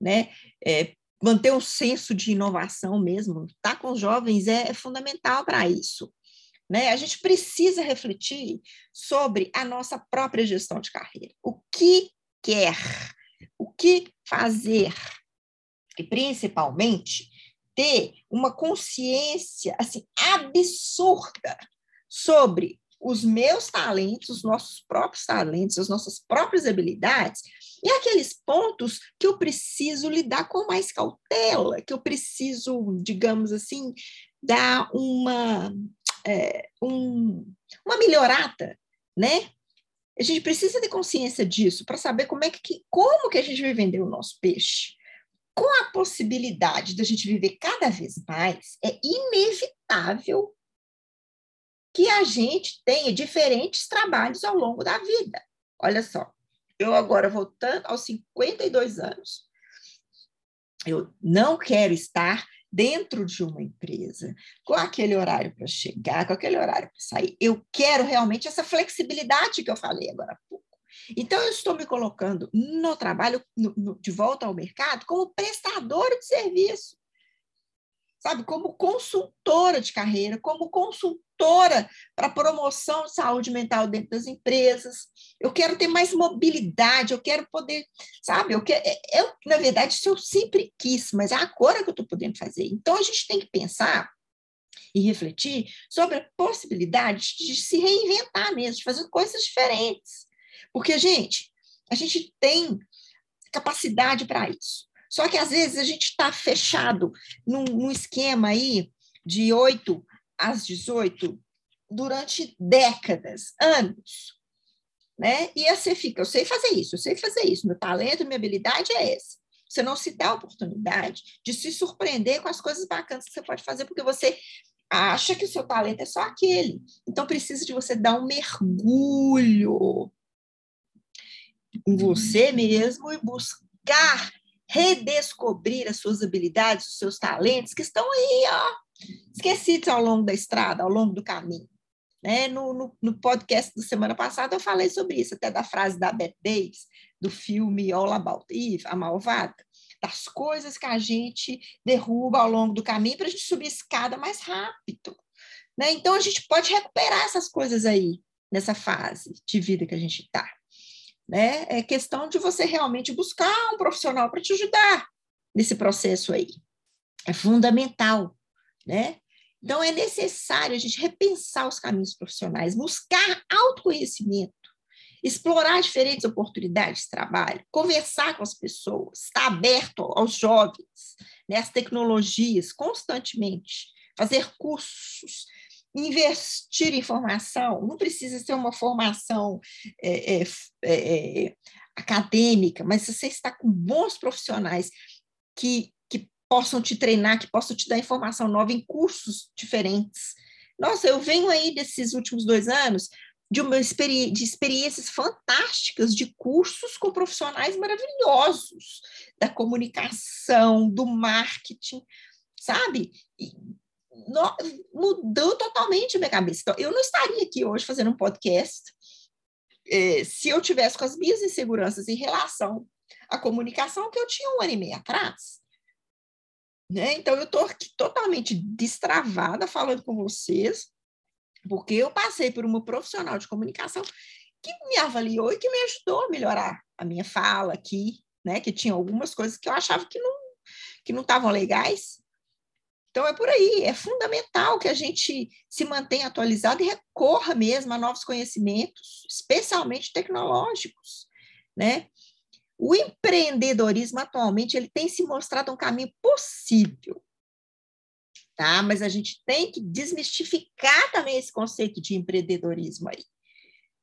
né? 0.00 0.28
É, 0.66 0.94
manter 1.22 1.52
um 1.52 1.60
senso 1.60 2.12
de 2.14 2.32
inovação 2.32 3.00
mesmo. 3.00 3.44
Estar 3.44 3.74
tá 3.74 3.76
com 3.76 3.92
os 3.92 4.00
jovens 4.00 4.48
é, 4.48 4.70
é 4.70 4.74
fundamental 4.74 5.44
para 5.44 5.68
isso. 5.68 6.12
Né? 6.68 6.88
A 6.88 6.96
gente 6.96 7.20
precisa 7.20 7.82
refletir 7.82 8.60
sobre 8.92 9.50
a 9.54 9.64
nossa 9.64 9.98
própria 10.10 10.44
gestão 10.44 10.80
de 10.80 10.90
carreira. 10.90 11.32
O 11.42 11.60
que 11.72 12.10
quer? 12.42 12.76
O 13.56 13.70
que 13.70 14.12
fazer? 14.26 14.92
E, 15.98 16.02
principalmente, 16.02 17.28
ter 17.74 18.12
uma 18.30 18.54
consciência 18.54 19.74
assim 19.78 20.06
absurda 20.16 21.56
sobre 22.08 22.80
os 23.00 23.24
meus 23.24 23.66
talentos, 23.66 24.28
os 24.28 24.42
nossos 24.44 24.84
próprios 24.86 25.26
talentos, 25.26 25.78
as 25.78 25.88
nossas 25.88 26.20
próprias 26.20 26.66
habilidades, 26.66 27.42
e 27.82 27.90
aqueles 27.90 28.32
pontos 28.46 29.00
que 29.18 29.26
eu 29.26 29.38
preciso 29.38 30.08
lidar 30.08 30.48
com 30.48 30.66
mais 30.68 30.92
cautela, 30.92 31.82
que 31.82 31.92
eu 31.92 32.00
preciso, 32.00 32.96
digamos 33.02 33.50
assim, 33.50 33.92
dar 34.40 34.88
uma, 34.94 35.74
é, 36.24 36.68
um, 36.80 37.44
uma 37.84 37.96
melhorada, 37.96 38.78
né? 39.16 39.50
A 40.18 40.22
gente 40.22 40.40
precisa 40.40 40.80
ter 40.80 40.88
consciência 40.88 41.44
disso 41.44 41.84
para 41.84 41.96
saber 41.96 42.26
como 42.26 42.44
é 42.44 42.50
que 42.50 42.84
como 42.88 43.30
que 43.30 43.38
a 43.38 43.42
gente 43.42 43.62
vai 43.62 43.74
vender 43.74 44.00
o 44.00 44.08
nosso 44.08 44.38
peixe 44.40 44.92
com 45.54 45.68
a 45.82 45.90
possibilidade 45.92 46.96
da 46.96 47.04
gente 47.04 47.28
viver 47.28 47.56
cada 47.60 47.90
vez 47.90 48.14
mais, 48.26 48.78
é 48.84 48.98
inevitável 49.02 50.54
que 51.94 52.08
a 52.08 52.24
gente 52.24 52.82
tenha 52.84 53.12
diferentes 53.12 53.86
trabalhos 53.86 54.44
ao 54.44 54.56
longo 54.56 54.82
da 54.82 54.98
vida. 54.98 55.42
Olha 55.80 56.02
só, 56.02 56.32
eu 56.78 56.94
agora 56.94 57.28
voltando 57.28 57.86
aos 57.86 58.04
52 58.04 58.98
anos, 58.98 59.46
eu 60.86 61.12
não 61.20 61.58
quero 61.58 61.92
estar 61.92 62.46
dentro 62.72 63.26
de 63.26 63.44
uma 63.44 63.62
empresa, 63.62 64.34
com 64.64 64.72
aquele 64.72 65.14
horário 65.14 65.54
para 65.54 65.66
chegar, 65.66 66.26
com 66.26 66.32
aquele 66.32 66.56
horário 66.56 66.88
para 66.88 66.98
sair. 66.98 67.36
Eu 67.38 67.62
quero 67.70 68.04
realmente 68.04 68.48
essa 68.48 68.64
flexibilidade 68.64 69.62
que 69.62 69.70
eu 69.70 69.76
falei 69.76 70.10
agora. 70.10 70.38
Então, 71.16 71.40
eu 71.40 71.50
estou 71.50 71.76
me 71.76 71.86
colocando 71.86 72.48
no 72.52 72.96
trabalho, 72.96 73.42
no, 73.56 73.74
no, 73.76 73.98
de 74.00 74.10
volta 74.10 74.46
ao 74.46 74.54
mercado, 74.54 75.06
como 75.06 75.32
prestadora 75.34 76.18
de 76.18 76.24
serviço, 76.24 76.96
sabe? 78.22 78.44
Como 78.44 78.74
consultora 78.74 79.80
de 79.80 79.92
carreira, 79.92 80.38
como 80.38 80.70
consultora 80.70 81.90
para 82.14 82.30
promoção 82.30 83.04
de 83.04 83.14
saúde 83.14 83.50
mental 83.50 83.88
dentro 83.88 84.10
das 84.10 84.26
empresas. 84.26 85.08
Eu 85.40 85.52
quero 85.52 85.76
ter 85.76 85.88
mais 85.88 86.14
mobilidade, 86.14 87.12
eu 87.12 87.20
quero 87.20 87.46
poder, 87.50 87.84
sabe? 88.22 88.54
Eu, 88.54 88.62
quero, 88.62 88.82
é, 88.86 89.20
eu 89.20 89.32
na 89.44 89.56
verdade, 89.56 89.94
isso 89.94 90.08
eu 90.08 90.16
sempre 90.16 90.72
quis, 90.78 91.10
mas 91.12 91.32
é 91.32 91.34
agora 91.34 91.82
que 91.82 91.90
eu 91.90 91.92
estou 91.92 92.06
podendo 92.06 92.38
fazer. 92.38 92.64
Então, 92.64 92.96
a 92.96 93.02
gente 93.02 93.26
tem 93.26 93.40
que 93.40 93.50
pensar 93.50 94.08
e 94.94 95.00
refletir 95.00 95.66
sobre 95.90 96.16
a 96.16 96.28
possibilidade 96.36 97.34
de 97.38 97.56
se 97.56 97.78
reinventar 97.78 98.54
mesmo, 98.54 98.76
de 98.76 98.84
fazer 98.84 99.08
coisas 99.08 99.42
diferentes. 99.42 100.26
Porque, 100.72 100.98
gente, 100.98 101.50
a 101.90 101.94
gente 101.94 102.34
tem 102.40 102.78
capacidade 103.52 104.24
para 104.24 104.48
isso. 104.48 104.86
Só 105.10 105.28
que 105.28 105.36
às 105.36 105.50
vezes 105.50 105.78
a 105.78 105.84
gente 105.84 106.04
está 106.04 106.32
fechado 106.32 107.12
num, 107.46 107.64
num 107.64 107.90
esquema 107.90 108.48
aí 108.48 108.90
de 109.24 109.52
8 109.52 110.02
às 110.38 110.66
18 110.66 111.38
durante 111.90 112.56
décadas, 112.58 113.52
anos. 113.60 114.40
Né? 115.18 115.50
E 115.54 115.68
aí 115.68 115.76
você 115.76 115.94
fica, 115.94 116.22
eu 116.22 116.24
sei 116.24 116.46
fazer 116.46 116.68
isso, 116.68 116.94
eu 116.94 116.98
sei 116.98 117.14
fazer 117.14 117.42
isso, 117.42 117.66
meu 117.66 117.78
talento, 117.78 118.24
minha 118.24 118.36
habilidade 118.36 118.90
é 118.94 119.14
essa. 119.14 119.36
Você 119.68 119.82
não 119.82 119.96
se 119.96 120.16
dá 120.16 120.30
a 120.30 120.34
oportunidade 120.34 121.22
de 121.44 121.52
se 121.52 121.70
surpreender 121.72 122.40
com 122.40 122.48
as 122.48 122.60
coisas 122.60 122.86
bacanas 122.86 123.26
que 123.26 123.32
você 123.32 123.42
pode 123.42 123.62
fazer, 123.62 123.84
porque 123.84 124.02
você 124.02 124.38
acha 124.90 125.34
que 125.34 125.44
o 125.44 125.48
seu 125.48 125.64
talento 125.64 126.00
é 126.00 126.06
só 126.06 126.20
aquele. 126.20 126.80
Então 127.06 127.26
precisa 127.26 127.64
de 127.64 127.72
você 127.72 127.94
dar 127.94 128.18
um 128.18 128.26
mergulho 128.26 130.10
em 131.86 131.96
você 131.96 132.52
mesmo 132.52 133.12
e 133.12 133.18
buscar 133.18 134.32
redescobrir 134.72 135.86
as 135.86 135.98
suas 135.98 136.22
habilidades, 136.22 136.88
os 136.88 136.98
seus 136.98 137.18
talentos 137.18 137.74
que 137.74 137.82
estão 137.82 138.10
aí, 138.10 138.44
ó, 138.50 138.72
esquecidos 139.34 139.88
ao 139.88 140.02
longo 140.02 140.24
da 140.24 140.32
estrada, 140.32 140.82
ao 140.82 140.88
longo 140.88 141.12
do 141.12 141.22
caminho. 141.22 141.68
Né? 142.22 142.48
No, 142.48 142.72
no, 142.72 142.96
no, 143.02 143.20
podcast 143.20 143.72
da 143.76 143.82
semana 143.82 144.14
passada 144.14 144.56
eu 144.56 144.60
falei 144.60 144.88
sobre 144.88 145.16
isso, 145.16 145.34
até 145.34 145.50
da 145.50 145.62
frase 145.62 145.98
da 145.98 146.12
Beth 146.12 146.34
Davis, 146.42 146.86
do 147.20 147.28
filme 147.28 147.92
All 147.92 148.12
About 148.12 148.46
Eve, 148.50 148.84
A 148.86 148.96
Malvada, 148.96 149.54
das 150.00 150.24
coisas 150.24 150.78
que 150.78 150.86
a 150.86 150.98
gente 150.98 151.60
derruba 151.84 152.38
ao 152.38 152.50
longo 152.50 152.72
do 152.72 152.82
caminho 152.82 153.18
para 153.18 153.26
a 153.26 153.30
gente 153.30 153.42
subir 153.42 153.66
a 153.66 153.68
escada 153.68 154.16
mais 154.16 154.40
rápido. 154.40 155.14
Né? 155.76 155.92
Então 155.92 156.14
a 156.14 156.20
gente 156.20 156.46
pode 156.48 156.72
recuperar 156.72 157.24
essas 157.24 157.48
coisas 157.48 157.84
aí 157.84 158.22
nessa 158.50 158.74
fase 158.74 159.34
de 159.46 159.60
vida 159.60 159.86
que 159.86 159.94
a 159.94 159.98
gente 159.98 160.22
está. 160.22 160.48
Né? 161.32 161.64
É 161.70 161.82
questão 161.82 162.28
de 162.28 162.38
você 162.38 162.66
realmente 162.66 163.10
buscar 163.10 163.50
um 163.72 163.78
profissional 163.78 164.30
para 164.30 164.42
te 164.42 164.52
ajudar 164.52 165.08
nesse 165.54 165.74
processo 165.76 166.30
aí. 166.30 166.48
É 167.26 167.32
fundamental, 167.32 168.36
né? 168.86 169.16
Então, 169.64 169.82
é 169.82 169.90
necessário 169.92 170.76
a 170.76 170.78
gente 170.78 171.00
repensar 171.00 171.66
os 171.66 171.78
caminhos 171.78 172.14
profissionais, 172.14 172.74
buscar 172.74 173.42
autoconhecimento, 173.50 174.52
explorar 175.24 175.80
diferentes 175.80 176.26
oportunidades 176.26 177.04
de 177.04 177.10
trabalho, 177.10 177.64
conversar 177.70 178.36
com 178.36 178.42
as 178.42 178.52
pessoas, 178.52 179.22
estar 179.22 179.46
aberto 179.46 180.02
aos 180.14 180.34
jovens, 180.34 181.16
né, 181.48 181.56
às 181.56 181.70
tecnologias 181.70 182.74
constantemente, 182.74 183.86
fazer 184.18 184.52
cursos, 184.58 185.46
investir 185.94 186.94
em 186.94 187.02
formação. 187.02 187.86
Não 187.86 187.96
precisa 187.96 188.38
ser 188.38 188.54
uma 188.54 188.72
formação 188.72 189.60
é, 190.02 190.36
é, 190.36 190.42
é, 190.84 191.44
é 191.44 191.54
acadêmica, 191.96 192.82
mas 192.84 193.06
você 193.06 193.26
está 193.26 193.50
com 193.50 193.70
bons 193.70 194.16
profissionais 194.16 194.90
que 195.54 195.92
possam 196.52 196.82
te 196.82 196.96
treinar, 196.96 197.38
que 197.38 197.50
possam 197.50 197.74
te 197.74 197.88
dar 197.88 197.96
informação 197.96 198.46
nova 198.46 198.70
em 198.72 198.84
cursos 198.84 199.50
diferentes. 199.56 200.34
Nossa, 200.78 201.08
eu 201.08 201.18
venho 201.18 201.48
aí 201.48 201.74
desses 201.74 202.12
últimos 202.12 202.44
dois 202.44 202.68
anos 202.68 203.08
de, 203.50 203.62
uma 203.62 203.78
experi 203.78 204.30
de 204.30 204.44
experiências 204.44 205.08
fantásticas 205.08 206.14
de 206.14 206.34
cursos 206.36 206.98
com 206.98 207.10
profissionais 207.10 207.74
maravilhosos 207.78 209.00
da 209.40 209.48
comunicação, 209.48 210.90
do 210.90 211.06
marketing, 211.06 212.02
sabe? 212.60 213.10
E, 213.40 213.52
no, 214.28 214.56
mudou 214.92 215.56
totalmente 215.56 216.18
minha 216.18 216.30
cabeça. 216.30 216.60
Então, 216.62 216.74
eu 216.78 216.90
não 216.90 217.00
estaria 217.00 217.42
aqui 217.42 217.64
hoje 217.64 217.84
fazendo 217.84 218.10
um 218.10 218.16
podcast 218.16 218.92
eh, 219.86 220.24
se 220.24 220.48
eu 220.48 220.60
tivesse 220.60 220.98
com 220.98 221.04
as 221.04 221.16
minhas 221.16 221.42
inseguranças 221.42 222.08
em 222.08 222.14
relação 222.14 222.86
à 223.28 223.38
comunicação 223.38 224.10
que 224.10 224.18
eu 224.18 224.26
tinha 224.26 224.48
um 224.56 224.62
ano 224.62 224.72
e 224.72 224.76
meio 224.76 224.96
atrás. 224.96 225.60
Né? 226.90 227.14
Então, 227.14 227.34
eu 227.36 227.44
estou 227.44 227.68
totalmente 227.96 228.54
destravada 228.54 229.66
falando 229.66 230.02
com 230.02 230.14
vocês, 230.14 230.88
porque 231.68 231.94
eu 231.94 232.10
passei 232.10 232.50
por 232.50 232.64
uma 232.64 232.84
profissional 232.84 233.38
de 233.38 233.48
comunicação 233.48 234.02
que 234.62 234.70
me 234.88 234.98
avaliou 234.98 235.52
e 235.52 235.58
que 235.58 235.68
me 235.68 235.78
ajudou 235.84 236.24
a 236.24 236.28
melhorar 236.28 236.80
a 236.96 237.04
minha 237.04 237.24
fala 237.24 237.72
aqui, 237.72 238.22
né? 238.44 238.60
Que 238.60 238.70
tinha 238.70 238.94
algumas 238.94 239.34
coisas 239.34 239.56
que 239.56 239.68
eu 239.68 239.72
achava 239.72 240.06
que 240.06 240.18
não 240.18 240.42
que 241.04 241.12
não 241.12 241.22
estavam 241.22 241.50
legais. 241.50 242.21
Então 243.12 243.26
é 243.26 243.34
por 243.34 243.46
aí, 243.46 243.84
é 243.84 243.92
fundamental 243.92 244.78
que 244.78 244.88
a 244.88 244.94
gente 244.94 245.50
se 245.68 245.84
mantenha 245.84 246.28
atualizado 246.28 246.82
e 246.82 246.86
recorra 246.86 247.54
mesmo 247.54 247.92
a 247.92 247.98
novos 247.98 248.24
conhecimentos, 248.24 249.26
especialmente 249.28 250.14
tecnológicos, 250.14 251.26
né? 251.76 252.06
O 252.78 252.94
empreendedorismo 252.94 254.18
atualmente 254.18 254.78
ele 254.78 254.88
tem 254.88 255.08
se 255.08 255.22
mostrado 255.24 255.70
um 255.70 255.76
caminho 255.76 256.10
possível, 256.22 257.22
tá? 258.56 258.82
Mas 258.82 259.02
a 259.02 259.10
gente 259.10 259.42
tem 259.44 259.70
que 259.70 259.82
desmistificar 259.82 261.12
também 261.12 261.36
esse 261.36 261.52
conceito 261.52 262.00
de 262.00 262.14
empreendedorismo 262.14 263.10
aí, 263.10 263.24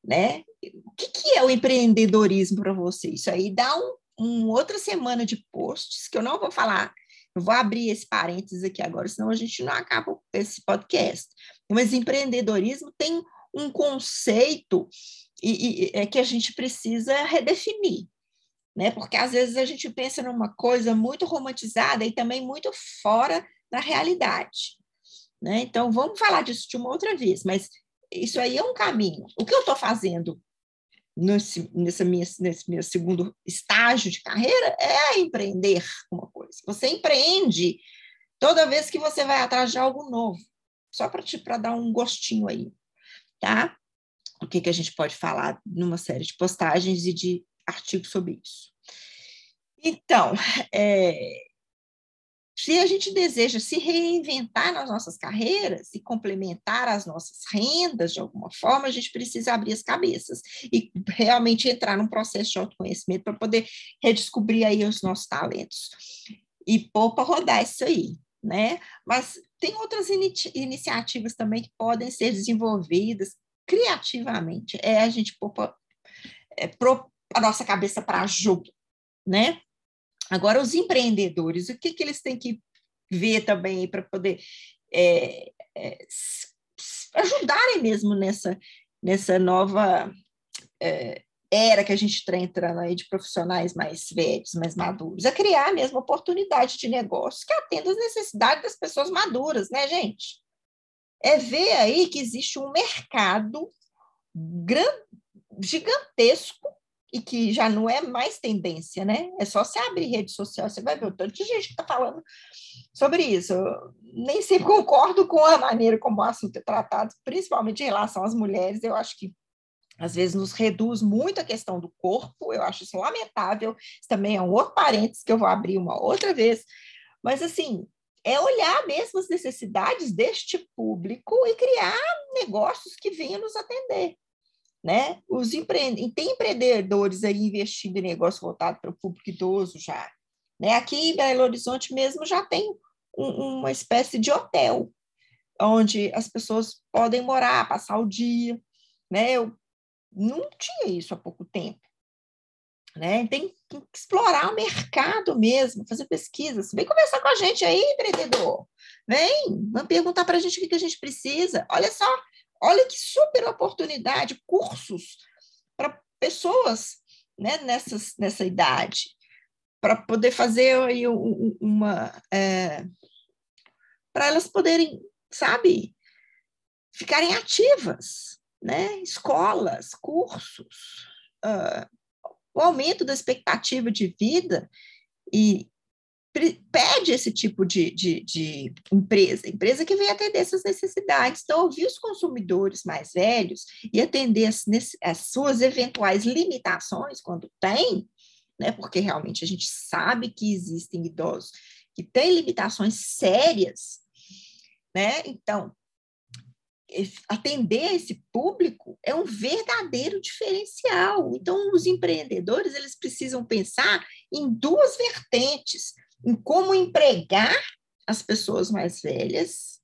né? 0.06 0.44
O 0.86 0.92
que, 0.92 1.08
que 1.08 1.30
é 1.36 1.44
o 1.44 1.50
empreendedorismo 1.50 2.62
para 2.62 2.74
você? 2.74 3.10
Isso 3.10 3.32
aí 3.32 3.52
dá 3.52 3.76
um, 3.76 3.96
um, 4.20 4.48
outra 4.50 4.78
semana 4.78 5.26
de 5.26 5.44
posts 5.52 6.08
que 6.08 6.18
eu 6.18 6.22
não 6.22 6.40
vou 6.40 6.52
falar. 6.52 6.94
Eu 7.36 7.42
vou 7.42 7.54
abrir 7.54 7.90
esse 7.90 8.08
parênteses 8.08 8.64
aqui 8.64 8.82
agora, 8.82 9.08
senão 9.08 9.30
a 9.30 9.36
gente 9.36 9.64
não 9.64 9.74
acaba 9.74 10.18
esse 10.34 10.64
podcast. 10.66 11.30
Mas 11.72 11.94
empreendedorismo 11.94 12.92
tem 12.98 13.22
um 13.54 13.72
conceito 13.72 14.88
e, 15.42 15.86
e, 15.86 15.92
é 15.94 16.06
que 16.06 16.20
a 16.20 16.24
gente 16.24 16.54
precisa 16.54 17.24
redefinir 17.24 18.08
né? 18.80 18.92
Porque 18.92 19.18
às 19.18 19.34
vezes 19.34 19.58
a 19.58 19.66
gente 19.66 19.90
pensa 19.90 20.24
numa 20.24 20.48
coisa 20.54 20.96
muito 20.96 21.26
romantizada 21.26 22.06
e 22.06 22.14
também 22.14 22.46
muito 22.46 22.72
fora 23.02 23.46
da 23.70 23.80
realidade, 23.80 24.78
né? 25.42 25.60
Então 25.60 25.92
vamos 25.92 26.18
falar 26.18 26.44
disso 26.44 26.66
de 26.70 26.78
uma 26.78 26.90
outra 26.90 27.16
vez, 27.18 27.44
mas 27.44 27.70
isso 28.10 28.40
aí 28.40 28.58
é 28.58 28.64
um 28.64 28.74
caminho. 28.74 29.26
O 29.38 29.44
que 29.44 29.54
eu 29.54 29.60
estou 29.60 29.76
fazendo 29.76 30.42
nesse, 31.20 31.70
minha, 32.06 32.26
nesse 32.40 32.70
meu 32.70 32.84
segundo 32.84 33.36
estágio 33.46 34.10
de 34.10 34.22
carreira 34.22 34.76
é 34.80 35.20
empreender 35.20 35.84
uma 36.12 36.28
coisa. 36.28 36.60
Você 36.66 36.88
empreende 36.88 37.80
toda 38.40 38.66
vez 38.66 38.90
que 38.90 38.98
você 38.98 39.26
vai 39.26 39.42
atrás 39.42 39.72
de 39.72 39.78
algo 39.78 40.10
novo, 40.10 40.40
só 40.92 41.10
para 41.10 41.58
dar 41.58 41.76
um 41.76 41.92
gostinho 41.92 42.48
aí, 42.48 42.72
tá? 43.40 43.76
O 44.42 44.48
que, 44.48 44.62
que 44.62 44.70
a 44.70 44.74
gente 44.74 44.94
pode 44.94 45.16
falar 45.16 45.62
numa 45.66 45.98
série 45.98 46.24
de 46.24 46.36
postagens 46.38 47.06
e 47.06 47.14
de 47.14 47.46
artigo 47.68 48.06
sobre 48.06 48.40
isso. 48.44 48.72
Então, 49.84 50.34
é, 50.74 51.49
se 52.62 52.78
a 52.78 52.86
gente 52.86 53.14
deseja 53.14 53.58
se 53.58 53.80
reinventar 53.80 54.74
nas 54.74 54.90
nossas 54.90 55.18
carreiras 55.18 55.94
e 55.94 56.00
complementar 56.02 56.90
as 56.90 57.06
nossas 57.06 57.40
rendas 57.50 58.14
de 58.14 58.20
alguma 58.20 58.50
forma, 58.52 58.86
a 58.86 58.92
gente 58.92 59.14
precisa 59.14 59.54
abrir 59.54 59.72
as 59.72 59.82
cabeças 59.82 60.42
e 60.66 60.92
realmente 61.08 61.70
entrar 61.70 61.98
num 61.98 62.08
processo 62.08 62.52
de 62.52 62.60
autoconhecimento 62.60 63.24
para 63.24 63.38
poder 63.38 63.66
redescobrir 64.04 64.68
aí 64.68 64.84
os 64.84 65.02
nossos 65.02 65.26
talentos 65.26 65.90
e 66.68 66.80
pôr 66.80 67.16
para 67.16 67.24
rodar 67.24 67.64
isso 67.64 67.86
aí, 67.86 68.18
né? 68.44 68.82
Mas 69.08 69.40
tem 69.58 69.74
outras 69.76 70.10
iniciativas 70.54 71.34
também 71.36 71.64
que 71.64 71.72
podem 71.78 72.12
ser 72.12 72.34
desenvolvidas 72.34 73.38
criativamente. 73.66 74.78
É 74.84 75.00
a 75.00 75.10
gente 75.10 75.38
pôr 75.40 75.52
pra, 75.52 75.74
é, 76.58 76.68
pro, 76.68 77.10
a 77.34 77.40
nossa 77.40 77.64
cabeça 77.64 78.02
para 78.02 78.28
jogo, 78.28 78.66
né? 79.26 79.62
Agora, 80.30 80.62
os 80.62 80.74
empreendedores, 80.74 81.70
o 81.70 81.78
que, 81.78 81.94
que 81.94 82.04
eles 82.04 82.22
têm 82.22 82.38
que 82.38 82.62
ver 83.12 83.42
também 83.42 83.88
para 83.88 84.04
poder 84.04 84.40
é, 84.94 85.52
é, 85.76 86.08
ajudarem 87.16 87.82
mesmo 87.82 88.16
nessa, 88.16 88.58
nessa 89.02 89.40
nova 89.40 90.12
é, 90.82 91.24
era 91.52 91.84
que 91.84 91.92
a 91.92 91.96
gente 91.96 92.14
está 92.14 92.38
entrando 92.38 92.80
aí 92.80 92.94
de 92.94 93.08
profissionais 93.08 93.74
mais 93.74 94.08
velhos, 94.12 94.54
mais 94.54 94.76
maduros, 94.76 95.26
a 95.26 95.32
criar 95.32 95.74
mesmo 95.74 95.98
oportunidade 95.98 96.78
de 96.78 96.88
negócio 96.88 97.46
que 97.46 97.54
atenda 97.54 97.90
às 97.90 97.98
necessidades 97.98 98.64
das 98.64 98.76
pessoas 98.76 99.10
maduras, 99.10 99.70
né, 99.72 99.88
gente? 99.88 100.40
É 101.24 101.38
ver 101.38 101.72
aí 101.74 102.08
que 102.08 102.20
existe 102.20 102.60
um 102.60 102.72
mercado 102.72 103.70
gigantesco 105.62 106.70
e 107.12 107.22
que 107.22 107.52
já 107.52 107.70
não 107.70 107.90
é 107.90 108.02
mais 108.02 108.40
tendência, 108.40 109.04
né? 109.04 109.30
É 109.40 109.46
só 109.46 109.64
você 109.64 109.80
abrir 109.80 110.08
rede 110.08 110.32
social, 110.32 110.70
você 110.70 110.82
vai 110.82 110.98
ver 110.98 111.08
o 111.08 111.16
tanto 111.16 111.34
de 111.34 111.44
gente 111.44 111.68
que 111.68 111.74
está 111.74 111.84
falando 111.84 112.24
sobre 112.94 113.24
isso. 113.24 113.54
Eu 113.54 113.94
nem 114.14 114.42
sempre 114.42 114.66
concordo 114.68 115.28
com 115.28 115.44
a 115.44 115.58
maneira 115.58 115.98
como 115.98 116.22
o 116.22 116.24
assunto 116.24 116.58
é 116.58 116.62
tratado, 116.62 117.14
principalmente 117.24 117.82
em 117.82 117.88
relação 117.88 118.24
às 118.24 118.34
mulheres. 118.34 118.84
Eu 118.84 118.96
acho 118.96 119.18
que 119.18 119.34
às 119.98 120.16
vezes 120.16 120.36
nos 120.36 120.54
reduz 120.54 121.02
muito 121.02 121.42
a 121.42 121.44
questão 121.44 121.80
do 121.80 121.92
corpo, 121.98 122.54
eu 122.54 122.62
acho 122.64 122.84
isso 122.84 122.98
lamentável. 122.98 123.76
Isso 123.80 124.08
também 124.08 124.38
é 124.38 124.42
um 124.42 124.52
outro 124.52 124.74
parênteses 124.74 125.24
que 125.24 125.32
eu 125.32 125.38
vou 125.38 125.48
abrir 125.48 125.78
uma 125.78 126.02
outra 126.02 126.34
vez. 126.34 126.64
Mas, 127.22 127.42
assim, 127.42 127.86
é 128.24 128.40
olhar 128.40 128.88
mesmo 128.88 129.20
as 129.20 129.28
necessidades 129.28 130.12
deste 130.12 130.58
público 130.76 131.36
e 131.48 131.56
criar 131.56 132.00
negócios 132.34 132.96
que 132.96 133.12
venham 133.12 133.42
nos 133.42 133.56
atender 133.56 134.16
né? 134.84 135.22
Os 135.28 135.54
empre... 135.54 136.12
Tem 136.12 136.32
empreendedores 136.32 137.24
aí 137.24 137.38
investindo 137.38 137.98
em 137.98 138.02
negócio 138.02 138.42
voltado 138.42 138.80
para 138.82 138.92
o 138.92 138.96
público 138.96 139.30
idoso 139.30 139.78
já. 139.80 140.10
Né? 140.60 140.74
Aqui 140.76 140.96
em 140.96 141.16
Belo 141.16 141.44
Horizonte 141.44 141.94
mesmo 141.94 142.26
já 142.26 142.46
tem 142.46 142.76
um, 143.18 143.60
uma 143.60 143.72
espécie 143.72 144.18
de 144.18 144.32
hotel, 144.32 144.92
onde 145.62 146.12
as 146.14 146.28
pessoas 146.28 146.82
podem 146.92 147.22
morar, 147.22 147.68
passar 147.68 147.98
o 147.98 148.08
dia. 148.08 148.60
Né? 149.12 149.32
Eu 149.32 149.54
não 150.12 150.50
tinha 150.58 150.98
isso 150.98 151.14
há 151.14 151.18
pouco 151.18 151.46
tempo. 151.46 151.80
Né? 152.96 153.28
Tem 153.28 153.50
que 153.70 153.82
explorar 153.94 154.52
o 154.52 154.56
mercado 154.56 155.38
mesmo, 155.38 155.88
fazer 155.88 156.06
pesquisas. 156.06 156.72
Vem 156.74 156.86
conversar 156.86 157.22
com 157.22 157.28
a 157.28 157.36
gente 157.36 157.64
aí, 157.64 157.80
empreendedor. 157.80 158.68
Vem, 159.08 159.72
vem 159.72 159.86
perguntar 159.86 160.26
para 160.26 160.38
a 160.38 160.40
gente 160.40 160.60
o 160.60 160.68
que 160.68 160.76
a 160.76 160.80
gente 160.80 161.00
precisa. 161.00 161.66
Olha 161.72 161.92
só, 161.92 162.06
olha 162.62 162.88
que 162.88 162.98
super 162.98 163.48
oportunidade, 163.48 164.42
cursos 164.46 165.18
para 165.78 166.02
pessoas 166.20 166.98
né, 167.38 167.58
nessas, 167.60 168.16
nessa 168.18 168.46
idade, 168.46 169.16
para 169.82 169.96
poder 169.96 170.32
fazer 170.32 170.82
aí 170.82 171.08
uma. 171.08 172.12
É, 172.34 172.86
para 174.12 174.28
elas 174.28 174.48
poderem, 174.48 175.02
sabe, 175.32 175.96
ficarem 176.94 177.34
ativas, 177.36 178.40
né? 178.62 178.98
Escolas, 178.98 179.92
cursos. 179.92 181.08
Uh, 181.46 181.88
o 182.54 182.60
aumento 182.60 183.06
da 183.06 183.14
expectativa 183.14 183.90
de 183.90 184.14
vida 184.20 184.70
e 185.34 185.70
pede 186.32 187.12
esse 187.12 187.32
tipo 187.32 187.66
de, 187.66 187.90
de, 187.92 188.22
de, 188.22 188.74
empresa, 188.92 189.50
empresa 189.50 189.84
que 189.84 189.96
vem 189.96 190.10
atender 190.10 190.40
essas 190.40 190.64
necessidades. 190.64 191.42
Então, 191.44 191.64
ouvir 191.64 191.86
os 191.86 191.98
consumidores 191.98 192.84
mais 192.84 193.12
velhos 193.14 193.66
e 193.92 194.00
atender 194.00 194.46
as, 194.46 194.64
as 195.04 195.18
suas 195.18 195.62
eventuais 195.62 196.26
limitações, 196.26 197.20
quando 197.20 197.52
tem, 197.60 198.08
né, 198.60 198.72
porque 198.72 199.00
realmente 199.00 199.44
a 199.44 199.48
gente 199.48 199.66
sabe 199.68 200.30
que 200.30 200.54
existem 200.54 201.06
idosos 201.06 201.52
que 201.96 202.04
têm 202.04 202.36
limitações 202.36 203.16
sérias, 203.18 204.00
né? 204.96 205.22
Então, 205.26 205.76
atender 207.28 207.94
esse 207.94 208.24
público 208.32 208.98
é 209.04 209.14
um 209.14 209.26
verdadeiro 209.26 210.20
diferencial. 210.22 211.36
Então, 211.36 211.72
os 211.74 211.86
empreendedores 211.86 212.74
eles 212.74 212.98
precisam 212.98 213.46
pensar 213.46 214.06
em 214.34 214.50
duas 214.50 214.98
vertentes: 214.98 215.94
em 216.26 216.36
como 216.36 216.74
empregar 216.74 217.56
as 218.08 218.22
pessoas 218.22 218.72
mais 218.72 219.02
velhas, 219.02 219.80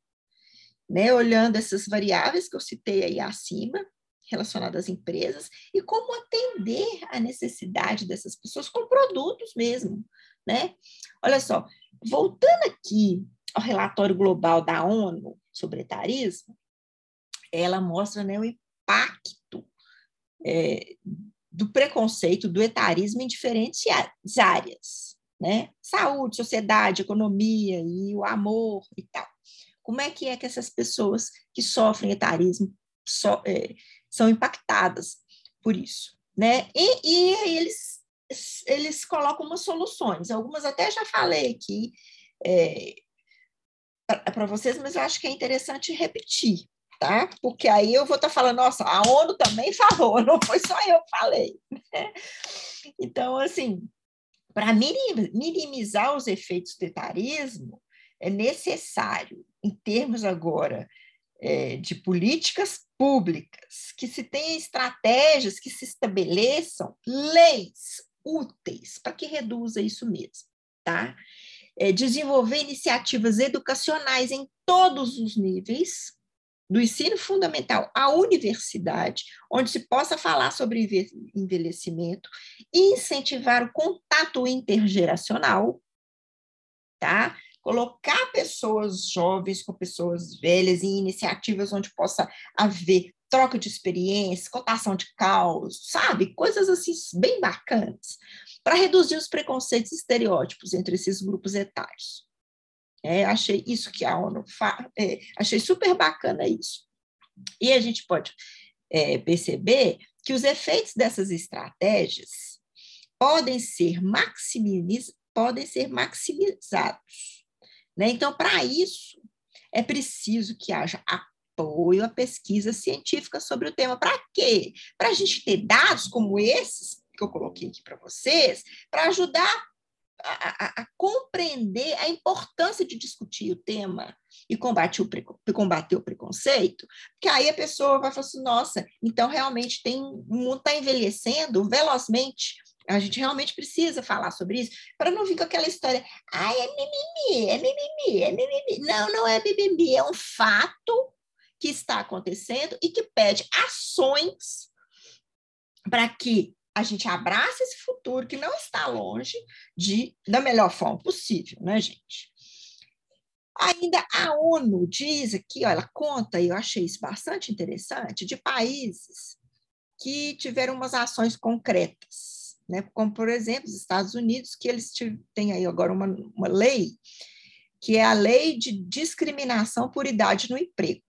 né, 0.90 1.14
olhando 1.14 1.56
essas 1.56 1.88
variáveis 1.88 2.50
que 2.50 2.56
eu 2.56 2.60
citei 2.60 3.04
aí 3.04 3.20
acima, 3.20 3.84
relacionadas 4.30 4.86
às 4.86 4.90
empresas, 4.90 5.50
e 5.74 5.82
como 5.82 6.14
atender 6.16 7.00
a 7.12 7.20
necessidade 7.20 8.08
dessas 8.08 8.36
pessoas 8.36 8.68
com 8.68 8.88
produtos 8.88 9.54
mesmo, 9.56 10.04
né? 10.48 10.76
Olha 11.24 11.40
só, 11.40 11.68
voltando 12.04 12.64
aqui 12.66 13.24
ao 13.54 13.64
relatório 13.64 14.16
global 14.16 14.64
da 14.64 14.84
ONU 14.84 15.40
sobre 15.52 15.82
etarismo, 15.82 16.58
ela 17.52 17.80
mostra 17.80 18.24
né, 18.24 18.40
o 18.40 18.44
impacto 18.44 19.68
é, 20.46 20.96
do 21.52 21.72
preconceito, 21.72 22.50
do 22.50 22.62
etarismo 22.62 23.22
em 23.22 23.28
diferentes 23.28 23.86
áreas, 24.38 25.15
né? 25.40 25.70
Saúde, 25.82 26.36
sociedade, 26.36 27.02
economia 27.02 27.80
e 27.80 28.16
o 28.16 28.24
amor 28.26 28.84
e 28.98 29.04
tal. 29.04 29.28
Como 29.84 30.02
é 30.02 30.10
que 30.10 30.28
é 30.28 30.38
que 30.38 30.46
essas 30.46 30.70
pessoas 30.70 31.30
que 31.54 31.62
sofrem 31.62 32.12
etarismo 32.12 32.74
so, 33.08 33.42
é, 33.46 33.76
são 34.10 34.30
impactadas 34.30 35.18
por 35.62 35.76
isso, 35.76 36.18
né? 36.36 36.70
E, 36.76 37.02
e 37.04 37.58
eles 37.58 37.96
eles 38.66 39.06
colocam 39.06 39.46
umas 39.46 39.62
soluções, 39.62 40.32
algumas 40.32 40.66
até 40.66 40.90
já 40.90 41.06
falei 41.06 41.52
aqui 41.52 41.92
é, 42.44 42.96
para 44.06 44.46
vocês, 44.46 44.78
mas 44.78 44.96
eu 44.96 45.02
acho 45.02 45.20
que 45.20 45.28
é 45.28 45.30
interessante 45.30 45.94
repetir, 45.94 46.68
tá? 47.00 47.30
Porque 47.42 47.68
aí 47.68 47.94
eu 47.94 48.06
vou 48.06 48.16
estar 48.16 48.30
tá 48.30 48.34
falando, 48.34 48.58
nossa, 48.58 48.84
a 48.84 49.02
ONU 49.08 49.36
também 49.38 49.72
falou, 49.74 50.22
não 50.22 50.40
foi 50.44 50.60
só 50.60 50.76
eu 50.88 51.02
que 51.02 51.10
falei. 51.10 51.60
Né? 51.72 52.14
Então, 53.00 53.38
assim, 53.38 53.88
para 54.56 54.74
minimizar 54.74 56.16
os 56.16 56.28
efeitos 56.28 56.78
do 56.80 56.84
etarismo, 56.86 57.82
é 58.22 58.30
necessário, 58.30 59.46
em 59.62 59.70
termos 59.84 60.24
agora 60.24 60.88
é, 61.42 61.76
de 61.76 61.94
políticas 61.94 62.80
públicas, 62.98 63.92
que 63.98 64.08
se 64.08 64.24
tenha 64.24 64.56
estratégias 64.56 65.60
que 65.60 65.70
se 65.70 65.84
estabeleçam 65.84 66.96
leis 67.06 68.02
úteis 68.24 68.98
para 68.98 69.12
que 69.12 69.26
reduza 69.26 69.82
isso 69.82 70.10
mesmo, 70.10 70.48
tá? 70.86 71.14
É, 71.78 71.92
desenvolver 71.92 72.62
iniciativas 72.62 73.40
educacionais 73.40 74.32
em 74.32 74.50
todos 74.66 75.20
os 75.20 75.36
níveis, 75.36 76.14
do 76.70 76.82
ensino 76.82 77.18
fundamental 77.18 77.92
à 77.96 78.10
universidade, 78.10 79.24
onde 79.52 79.70
se 79.70 79.88
possa 79.88 80.18
falar 80.18 80.52
sobre 80.52 81.08
envelhecimento 81.36 82.30
e 82.74 82.94
incentivar 82.94 83.64
o 83.64 83.72
contato 83.72 84.48
intergeracional, 84.48 85.82
tá? 87.00 87.38
Colocar 87.62 88.32
pessoas 88.32 89.10
jovens 89.10 89.64
com 89.64 89.74
pessoas 89.74 90.40
velhas 90.40 90.84
em 90.84 90.98
iniciativas 90.98 91.74
onde 91.74 91.94
possa 91.94 92.30
haver 92.58 93.14
troca 93.30 93.58
de 93.58 93.68
experiências, 93.68 94.48
cotação 94.48 94.96
de 94.96 95.14
causos, 95.16 95.90
sabe? 95.90 96.34
Coisas 96.36 96.70
assim 96.70 96.94
bem 97.20 97.42
bacanas, 97.42 98.18
para 98.64 98.76
reduzir 98.76 99.18
os 99.18 99.28
preconceitos 99.28 99.92
e 99.92 99.96
estereótipos 99.96 100.74
entre 100.74 100.96
esses 100.96 101.22
grupos 101.22 101.56
etários. 101.56 102.26
É, 103.06 103.26
achei 103.26 103.64
isso 103.68 103.92
que 103.92 104.04
a 104.04 104.18
ONU 104.18 104.44
é, 104.98 105.20
achei 105.38 105.60
super 105.60 105.94
bacana 105.96 106.48
isso. 106.48 106.86
E 107.62 107.74
a 107.74 107.80
gente 107.80 108.06
pode 108.06 108.34
é, 108.92 109.18
perceber 109.18 110.00
que 110.24 110.34
os 110.34 110.44
efeitos 110.44 110.94
dessas 110.96 111.30
estratégias 111.30 112.60
podem 113.20 113.60
ser, 113.60 114.02
maximiz, 114.02 115.14
podem 115.34 115.66
ser 115.66 115.88
maximizados. 115.88 117.46
Né? 117.98 118.10
Então, 118.10 118.36
para 118.36 118.64
isso, 118.64 119.22
é 119.74 119.84
preciso 119.84 120.58
que 120.58 120.74
haja 120.74 121.04
apoio 121.06 122.04
à 122.04 122.10
pesquisa 122.10 122.74
científica 122.74 123.40
sobre 123.40 123.70
o 123.70 123.72
tema. 123.72 123.98
Para 123.98 124.18
quê? 124.34 124.74
Para 124.98 125.10
a 125.10 125.14
gente 125.14 125.44
ter 125.44 125.58
dados 125.58 126.08
como 126.08 126.40
esses 126.40 127.04
que 127.16 127.24
eu 127.24 127.30
coloquei 127.30 127.70
aqui 127.70 127.82
para 127.82 127.96
vocês, 127.96 128.64
para 128.92 129.08
ajudar 129.08 129.66
a, 130.24 130.82
a, 130.82 130.88
compreender 130.98 131.94
a 132.00 132.10
importância 132.10 132.86
de 132.86 132.98
discutir 132.98 133.52
o 133.52 133.56
tema 133.56 134.16
e 134.50 134.58
combater 134.58 135.02
o, 135.02 135.54
combater 135.54 135.96
o 135.96 136.02
preconceito, 136.02 136.88
porque 137.14 137.28
aí 137.28 137.50
a 137.50 137.54
pessoa 137.54 138.00
vai 138.00 138.12
falar 138.12 138.26
assim, 138.26 138.42
nossa, 138.42 138.86
então 139.04 139.30
realmente 139.30 139.82
tem, 139.84 140.02
o 140.02 140.26
mundo 140.28 140.58
está 140.58 140.76
envelhecendo 140.76 141.68
velozmente, 141.68 142.56
a 142.88 143.00
gente 143.00 143.20
realmente 143.20 143.56
precisa 143.56 144.04
falar 144.04 144.32
sobre 144.32 144.62
isso, 144.62 144.72
para 144.98 145.12
não 145.12 145.26
vir 145.26 145.36
com 145.36 145.44
aquela 145.44 145.68
história, 145.68 146.06
ai, 146.32 146.56
é 146.56 146.68
mimimi, 146.68 147.50
é 147.50 147.58
mimimi, 147.58 148.24
é 148.24 148.32
mimimi. 148.32 148.88
Não, 148.88 149.12
não 149.12 149.28
é 149.28 149.42
mimimi, 149.44 149.96
é 149.96 150.04
um 150.04 150.14
fato 150.14 151.14
que 151.60 151.68
está 151.70 152.00
acontecendo 152.00 152.78
e 152.82 152.90
que 152.90 153.04
pede 153.16 153.48
ações 153.66 154.70
para 155.90 156.08
que 156.10 156.54
a 156.76 156.84
gente 156.84 157.08
abraça 157.08 157.64
esse 157.64 157.78
futuro 157.78 158.28
que 158.28 158.36
não 158.36 158.54
está 158.54 158.86
longe 158.88 159.38
de 159.78 160.14
da 160.28 160.42
melhor 160.42 160.70
forma 160.70 161.00
possível, 161.00 161.58
né, 161.62 161.80
gente? 161.80 162.34
Ainda 163.58 164.06
a 164.14 164.38
ONU 164.38 164.86
diz 164.86 165.34
aqui, 165.34 165.66
ó, 165.66 165.70
ela 165.70 165.90
conta, 165.94 166.42
e 166.42 166.50
eu 166.50 166.56
achei 166.56 166.84
isso 166.84 167.00
bastante 167.00 167.50
interessante, 167.50 168.26
de 168.26 168.36
países 168.36 169.38
que 169.98 170.36
tiveram 170.36 170.74
umas 170.74 170.94
ações 170.94 171.38
concretas, 171.38 172.58
né? 172.68 172.82
como, 172.94 173.14
por 173.14 173.30
exemplo, 173.30 173.70
os 173.70 173.78
Estados 173.78 174.14
Unidos, 174.14 174.56
que 174.56 174.68
eles 174.68 174.92
têm 175.34 175.54
aí 175.54 175.66
agora 175.66 175.94
uma, 175.94 176.06
uma 176.36 176.50
lei, 176.50 176.90
que 177.80 177.96
é 177.96 178.04
a 178.04 178.12
lei 178.12 178.58
de 178.58 178.74
discriminação 178.74 179.90
por 179.90 180.06
idade 180.06 180.50
no 180.50 180.58
emprego. 180.58 181.02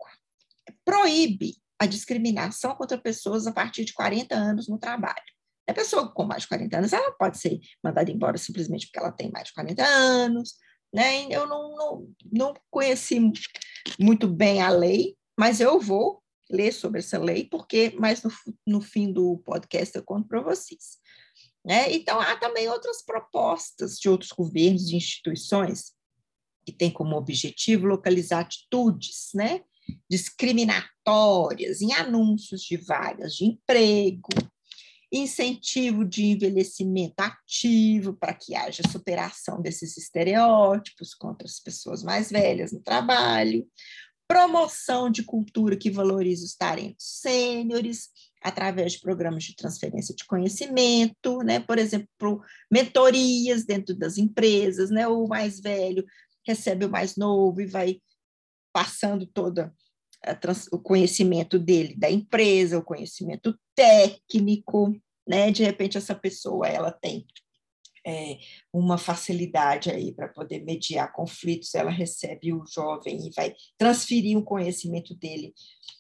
Proíbe 0.85 1.57
a 1.81 1.87
discriminação 1.87 2.77
contra 2.77 2.97
pessoas 2.97 3.49
a 3.49 3.53
partir 3.53 3.85
de 3.85 3.93
40 3.93 4.37
anos 4.37 4.69
no 4.69 4.79
trabalho. 4.79 5.36
A 5.69 5.75
pessoa 5.75 6.09
com 6.13 6.25
mais 6.25 6.43
de 6.43 6.49
40 6.49 6.79
anos, 6.79 6.93
ela 6.93 7.11
pode 7.13 7.39
ser 7.39 7.59
mandada 7.83 8.11
embora 8.11 8.39
simplesmente 8.39 8.87
porque 8.87 8.99
ela 8.99 9.13
tem 9.13 9.31
mais 9.31 9.49
de 9.49 9.55
40 9.55 9.83
anos, 9.85 10.55
né? 10.95 11.27
Eu 11.31 11.47
não, 11.47 11.77
não, 11.77 12.09
não 12.33 12.55
conheci 12.71 13.19
muito 13.99 14.29
bem 14.29 14.63
a 14.63 14.71
lei, 14.71 15.17
mas 15.39 15.61
eu 15.61 15.81
vou 15.81 16.23
ler 16.51 16.73
sobre 16.73 17.01
essa 17.01 17.19
lei, 17.19 17.45
porque 17.45 17.95
mais 17.99 18.23
no, 18.23 18.31
no 18.67 18.81
fim 18.81 19.13
do 19.13 19.39
podcast 19.39 19.97
eu 19.97 20.05
conto 20.05 20.29
para 20.29 20.41
vocês. 20.41 20.99
Né? 21.65 21.93
Então, 21.93 22.21
há 22.21 22.37
também 22.37 22.69
outras 22.69 23.05
propostas 23.05 23.99
de 23.99 24.09
outros 24.09 24.31
governos 24.31 24.89
e 24.91 24.97
instituições 24.97 25.93
que 26.65 26.73
têm 26.73 26.93
como 26.93 27.17
objetivo 27.17 27.87
localizar 27.87 28.41
atitudes 28.41 29.31
né, 29.35 29.63
discriminatórias 30.09 31.81
em 31.81 31.93
anúncios 31.93 32.63
de 32.63 32.77
vagas 32.77 33.35
de 33.35 33.47
emprego, 33.47 34.29
incentivo 35.13 36.05
de 36.05 36.25
envelhecimento 36.25 37.21
ativo 37.21 38.15
para 38.15 38.35
que 38.35 38.55
haja 38.55 38.83
superação 38.91 39.61
desses 39.61 39.97
estereótipos 39.97 41.15
contra 41.15 41.47
as 41.47 41.61
pessoas 41.61 42.03
mais 42.03 42.31
velhas 42.31 42.73
no 42.73 42.81
trabalho, 42.81 43.67
promoção 44.29 45.09
de 45.09 45.23
cultura 45.23 45.77
que 45.77 45.91
valoriza 45.91 46.45
os 46.45 46.57
talentos 46.57 47.07
sêniores, 47.21 48.11
através 48.43 48.93
de 48.93 49.01
programas 49.01 49.45
de 49.45 49.57
transferência 49.57 50.15
de 50.15 50.25
conhecimento, 50.25 51.39
né? 51.39 51.61
Por 51.61 51.79
exemplo, 51.79 52.41
mentorias 52.71 53.65
dentro 53.65 53.95
das 53.95 54.19
empresas, 54.19 54.91
né? 54.91 55.07
O 55.09 55.27
mais 55.27 55.61
velho 55.61 56.05
recebe 56.47 56.85
o 56.85 56.91
mais 56.91 57.17
novo 57.17 57.61
e 57.61 57.67
vai 57.67 58.01
passando 58.73 59.27
toda 59.27 59.75
trans, 60.35 60.67
o 60.73 60.79
conhecimento 60.79 61.59
dele 61.59 61.95
da 61.97 62.11
empresa, 62.11 62.79
o 62.79 62.85
conhecimento 62.85 63.59
técnico, 63.75 64.95
né? 65.27 65.51
De 65.51 65.63
repente 65.63 65.97
essa 65.97 66.15
pessoa 66.15 66.67
ela 66.67 66.91
tem 66.91 67.27
é, 68.07 68.39
uma 68.73 68.97
facilidade 68.97 69.91
aí 69.91 70.13
para 70.13 70.29
poder 70.29 70.63
mediar 70.65 71.13
conflitos, 71.13 71.75
ela 71.75 71.91
recebe 71.91 72.53
o 72.53 72.65
jovem 72.65 73.27
e 73.27 73.31
vai 73.35 73.53
transferir 73.77 74.39
o 74.39 74.45
conhecimento 74.45 75.13
dele, 75.15 75.53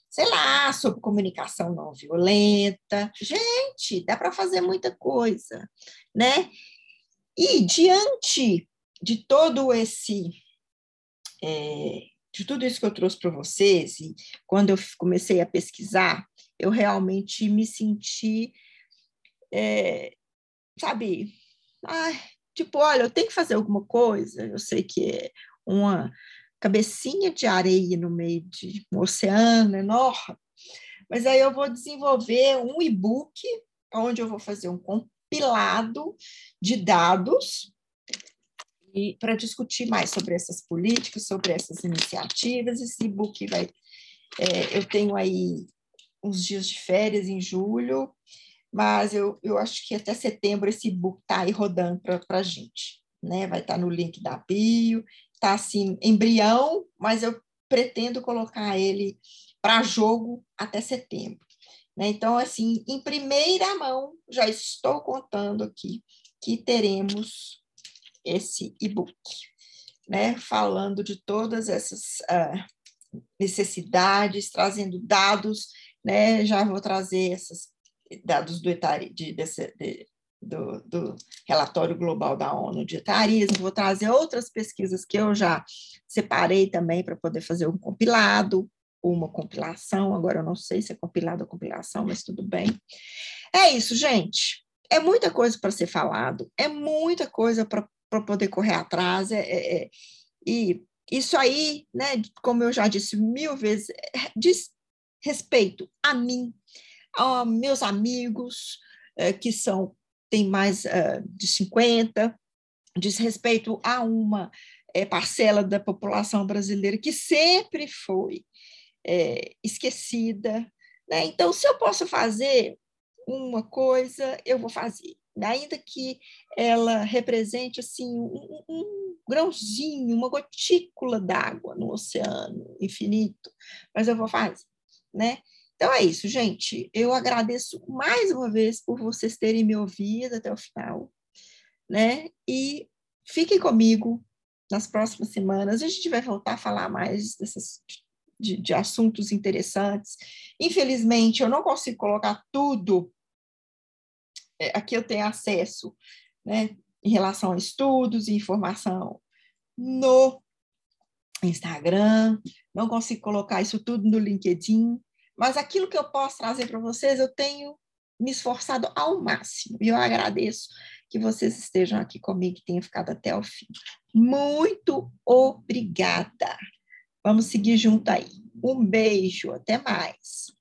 sei 0.09 0.29
lá, 0.31 0.73
sobre 0.73 1.01
comunicação 1.01 1.75
não 1.75 1.93
violenta. 1.93 3.11
Gente, 3.21 4.05
dá 4.07 4.17
para 4.17 4.31
fazer 4.31 4.61
muita 4.61 4.95
coisa, 4.95 5.69
né? 6.15 6.49
E 7.37 7.67
diante 7.67 8.69
de 9.03 9.27
todo 9.27 9.73
esse 9.73 10.31
é, 11.43 12.03
de 12.37 12.44
tudo 12.44 12.66
isso 12.66 12.79
que 12.79 12.85
eu 12.85 12.92
trouxe 12.92 13.18
para 13.18 13.31
vocês, 13.31 13.99
e 13.99 14.14
quando 14.46 14.68
eu 14.68 14.77
comecei 14.99 15.40
a 15.40 15.46
pesquisar, 15.46 16.27
eu 16.59 16.68
realmente 16.68 17.49
me 17.49 17.66
senti, 17.66 18.53
é, 19.53 20.12
sabe, 20.79 21.33
ai, 21.83 22.20
tipo, 22.55 22.79
olha, 22.79 23.05
eu 23.05 23.11
tenho 23.11 23.29
que 23.29 23.33
fazer 23.33 23.55
alguma 23.55 23.83
coisa, 23.87 24.44
eu 24.46 24.59
sei 24.59 24.83
que 24.83 25.11
é 25.11 25.31
uma 25.64 26.12
cabecinha 26.61 27.31
de 27.33 27.46
areia 27.46 27.96
no 27.96 28.11
meio 28.11 28.42
de 28.42 28.87
um 28.92 29.01
oceano 29.01 29.75
enorme, 29.75 30.37
mas 31.09 31.25
aí 31.25 31.40
eu 31.40 31.55
vou 31.55 31.70
desenvolver 31.70 32.57
um 32.59 32.83
e-book 32.83 33.33
onde 33.94 34.20
eu 34.20 34.29
vou 34.29 34.38
fazer 34.38 34.68
um 34.68 34.79
compilado 34.79 36.14
de 36.61 36.77
dados 36.77 37.72
e 38.97 39.15
para 39.21 39.37
discutir 39.37 39.87
mais 39.87 40.09
sobre 40.09 40.35
essas 40.35 40.63
políticas, 40.67 41.27
sobre 41.27 41.53
essas 41.53 41.85
iniciativas. 41.85 42.81
Esse 42.81 43.05
e-book 43.05 43.47
vai. 43.47 43.69
É, 44.41 44.79
eu 44.79 44.85
tenho 44.87 45.15
aí 45.15 45.67
uns 46.25 46.43
dias 46.43 46.67
de 46.67 46.81
férias 46.81 47.29
em 47.29 47.41
julho, 47.41 48.11
mas 48.73 49.15
eu, 49.15 49.39
eu 49.43 49.59
acho 49.59 49.87
que 49.87 49.95
até 49.95 50.15
setembro 50.15 50.71
esse 50.71 50.89
e-book 50.89 51.21
está 51.21 51.43
aí 51.43 51.51
rodando 51.51 52.01
para 52.01 52.39
a 52.39 52.43
gente. 52.43 53.03
Né? 53.23 53.47
Vai 53.47 53.61
estar 53.61 53.75
tá 53.75 53.81
no 53.81 53.91
link 53.91 54.23
da 54.23 54.39
bio, 54.39 55.05
está 55.35 55.53
assim, 55.53 55.99
embrião, 56.03 56.87
mas 56.99 57.23
eu 57.23 57.39
pretendo 57.69 58.23
colocar 58.23 58.79
ele 58.79 59.19
para 59.61 59.83
jogo 59.83 60.43
até 60.57 60.81
setembro. 60.81 61.45
Né? 61.95 62.09
Então, 62.09 62.39
assim, 62.39 62.83
em 62.89 63.03
primeira 63.03 63.75
mão, 63.75 64.15
já 64.31 64.49
estou 64.49 65.03
contando 65.03 65.65
aqui 65.65 66.03
que 66.43 66.57
teremos 66.57 67.65
esse 68.27 68.75
e-book, 68.81 69.15
né? 70.09 70.37
falando 70.39 71.03
de 71.03 71.23
todas 71.25 71.69
essas 71.69 72.19
uh, 72.31 73.23
necessidades, 73.39 74.51
trazendo 74.51 74.99
dados, 75.01 75.69
né? 76.05 76.45
já 76.45 76.65
vou 76.65 76.81
trazer 76.81 77.33
esses 77.33 77.69
dados 78.25 78.61
do, 78.61 78.71
etari, 78.71 79.12
de, 79.12 79.33
desse, 79.33 79.75
de, 79.79 80.07
do, 80.41 80.81
do, 80.87 81.17
relatório 81.49 81.97
global 81.97 82.37
da 82.37 82.53
ONU 82.53 82.85
de 82.85 82.97
etarismo, 82.97 83.59
vou 83.59 83.73
trazer 83.73 84.11
outras 84.11 84.51
pesquisas 84.51 85.05
que 85.05 85.19
eu 85.19 85.35
já 85.35 85.65
separei 86.09 86.69
também 86.69 87.05
para 87.05 87.17
poder 87.17 87.41
fazer 87.41 87.67
um 87.67 87.79
compilado, 87.79 88.71
uma 89.03 89.29
compilação, 89.29 90.15
agora 90.15 90.41
eu 90.41 90.45
não 90.45 90.57
sei 90.57 90.83
se 90.83 90.93
é 90.93 90.97
compilado 90.97 91.45
ou 91.45 91.49
compilação, 91.49 92.05
mas 92.07 92.23
tudo 92.23 92.43
bem. 92.43 92.69
É 93.55 93.71
isso, 93.71 93.95
gente. 93.95 94.65
É 94.91 95.01
muita 95.01 95.31
coisa 95.31 95.59
para 95.61 95.71
ser 95.71 95.87
falado, 95.87 96.51
é 96.57 96.69
muita 96.69 97.29
coisa 97.29 97.65
para 97.65 97.89
para 98.16 98.26
poder 98.26 98.48
correr 98.48 98.74
atrás. 98.74 99.31
É, 99.31 99.40
é, 99.40 99.76
é, 99.76 99.90
e 100.46 100.85
isso 101.11 101.37
aí, 101.37 101.87
né, 101.94 102.22
como 102.42 102.62
eu 102.64 102.72
já 102.72 102.88
disse 102.88 103.16
mil 103.16 103.57
vezes, 103.57 103.90
é, 103.90 104.31
diz 104.37 104.70
respeito 105.22 105.90
a 106.02 106.14
mim, 106.14 106.55
a 107.14 107.44
meus 107.44 107.83
amigos, 107.83 108.79
é, 109.16 109.33
que 109.33 109.52
são 109.52 109.94
têm 110.29 110.48
mais 110.48 110.85
é, 110.85 111.22
de 111.24 111.46
50, 111.46 112.38
diz 112.98 113.16
respeito 113.18 113.81
a 113.85 114.02
uma 114.02 114.50
parcela 115.11 115.62
da 115.62 115.79
população 115.79 116.46
brasileira 116.46 116.96
que 116.96 117.12
sempre 117.12 117.87
foi 117.87 118.46
esquecida. 119.62 120.61
Né? 121.07 121.26
Então, 121.26 121.52
se 121.52 121.68
eu 121.68 121.76
posso 121.76 122.07
fazer 122.07 122.79
uma 123.29 123.62
coisa, 123.62 124.40
eu 124.46 124.59
vou 124.59 124.70
fazer 124.70 125.14
ainda 125.44 125.77
que 125.79 126.18
ela 126.57 127.03
represente 127.03 127.81
assim 127.81 128.07
um, 128.07 128.62
um 128.68 129.16
grãozinho, 129.29 130.16
uma 130.16 130.29
gotícula 130.29 131.20
d'água 131.20 131.75
no 131.75 131.92
oceano 131.92 132.77
infinito, 132.81 133.51
mas 133.94 134.09
eu 134.09 134.16
vou 134.16 134.29
fazer, 134.29 134.64
né? 135.12 135.38
Então 135.75 135.92
é 135.92 136.03
isso, 136.03 136.27
gente. 136.27 136.90
Eu 136.92 137.12
agradeço 137.12 137.85
mais 137.87 138.31
uma 138.31 138.51
vez 138.51 138.83
por 138.83 138.99
vocês 138.99 139.37
terem 139.37 139.62
me 139.62 139.77
ouvido 139.77 140.37
até 140.37 140.51
o 140.51 140.57
final, 140.57 141.12
né? 141.88 142.31
E 142.49 142.88
fiquem 143.29 143.59
comigo 143.59 144.25
nas 144.70 144.87
próximas 144.87 145.31
semanas. 145.31 145.83
A 145.83 145.88
gente 145.88 146.09
vai 146.09 146.22
voltar 146.22 146.55
a 146.55 146.59
falar 146.59 146.88
mais 146.88 147.37
dessas 147.37 147.83
de, 148.38 148.57
de 148.57 148.75
assuntos 148.75 149.33
interessantes. 149.33 150.16
Infelizmente, 150.61 151.42
eu 151.42 151.49
não 151.49 151.62
consigo 151.62 151.96
colocar 151.96 152.42
tudo 152.53 153.12
aqui 154.75 154.97
eu 154.97 155.03
tenho 155.03 155.27
acesso 155.27 155.95
né, 156.45 156.77
em 157.03 157.11
relação 157.11 157.53
a 157.53 157.57
estudos 157.57 158.29
e 158.29 158.35
informação 158.35 159.21
no 159.77 160.42
Instagram, 161.42 162.40
não 162.75 162.88
consigo 162.88 163.21
colocar 163.21 163.61
isso 163.61 163.79
tudo 163.79 164.09
no 164.09 164.19
LinkedIn, 164.19 164.99
mas 165.37 165.57
aquilo 165.57 165.88
que 165.88 165.99
eu 165.99 166.05
posso 166.11 166.38
trazer 166.38 166.66
para 166.66 166.79
vocês, 166.79 167.21
eu 167.21 167.33
tenho 167.33 167.77
me 168.19 168.31
esforçado 168.31 168.90
ao 168.97 169.23
máximo. 169.23 169.77
E 169.81 169.88
eu 169.88 169.97
agradeço 169.97 170.69
que 171.11 171.19
vocês 171.19 171.59
estejam 171.59 172.01
aqui 172.01 172.19
comigo 172.19 172.59
e 172.59 172.64
tenham 172.64 172.83
ficado 172.83 173.11
até 173.11 173.37
o 173.37 173.42
fim. 173.42 173.66
Muito 174.14 175.12
obrigada. 175.25 176.57
Vamos 177.25 177.47
seguir 177.47 177.77
junto 177.77 178.09
aí. 178.09 178.31
Um 178.64 178.85
beijo, 178.85 179.53
até 179.53 179.79
mais. 179.79 180.56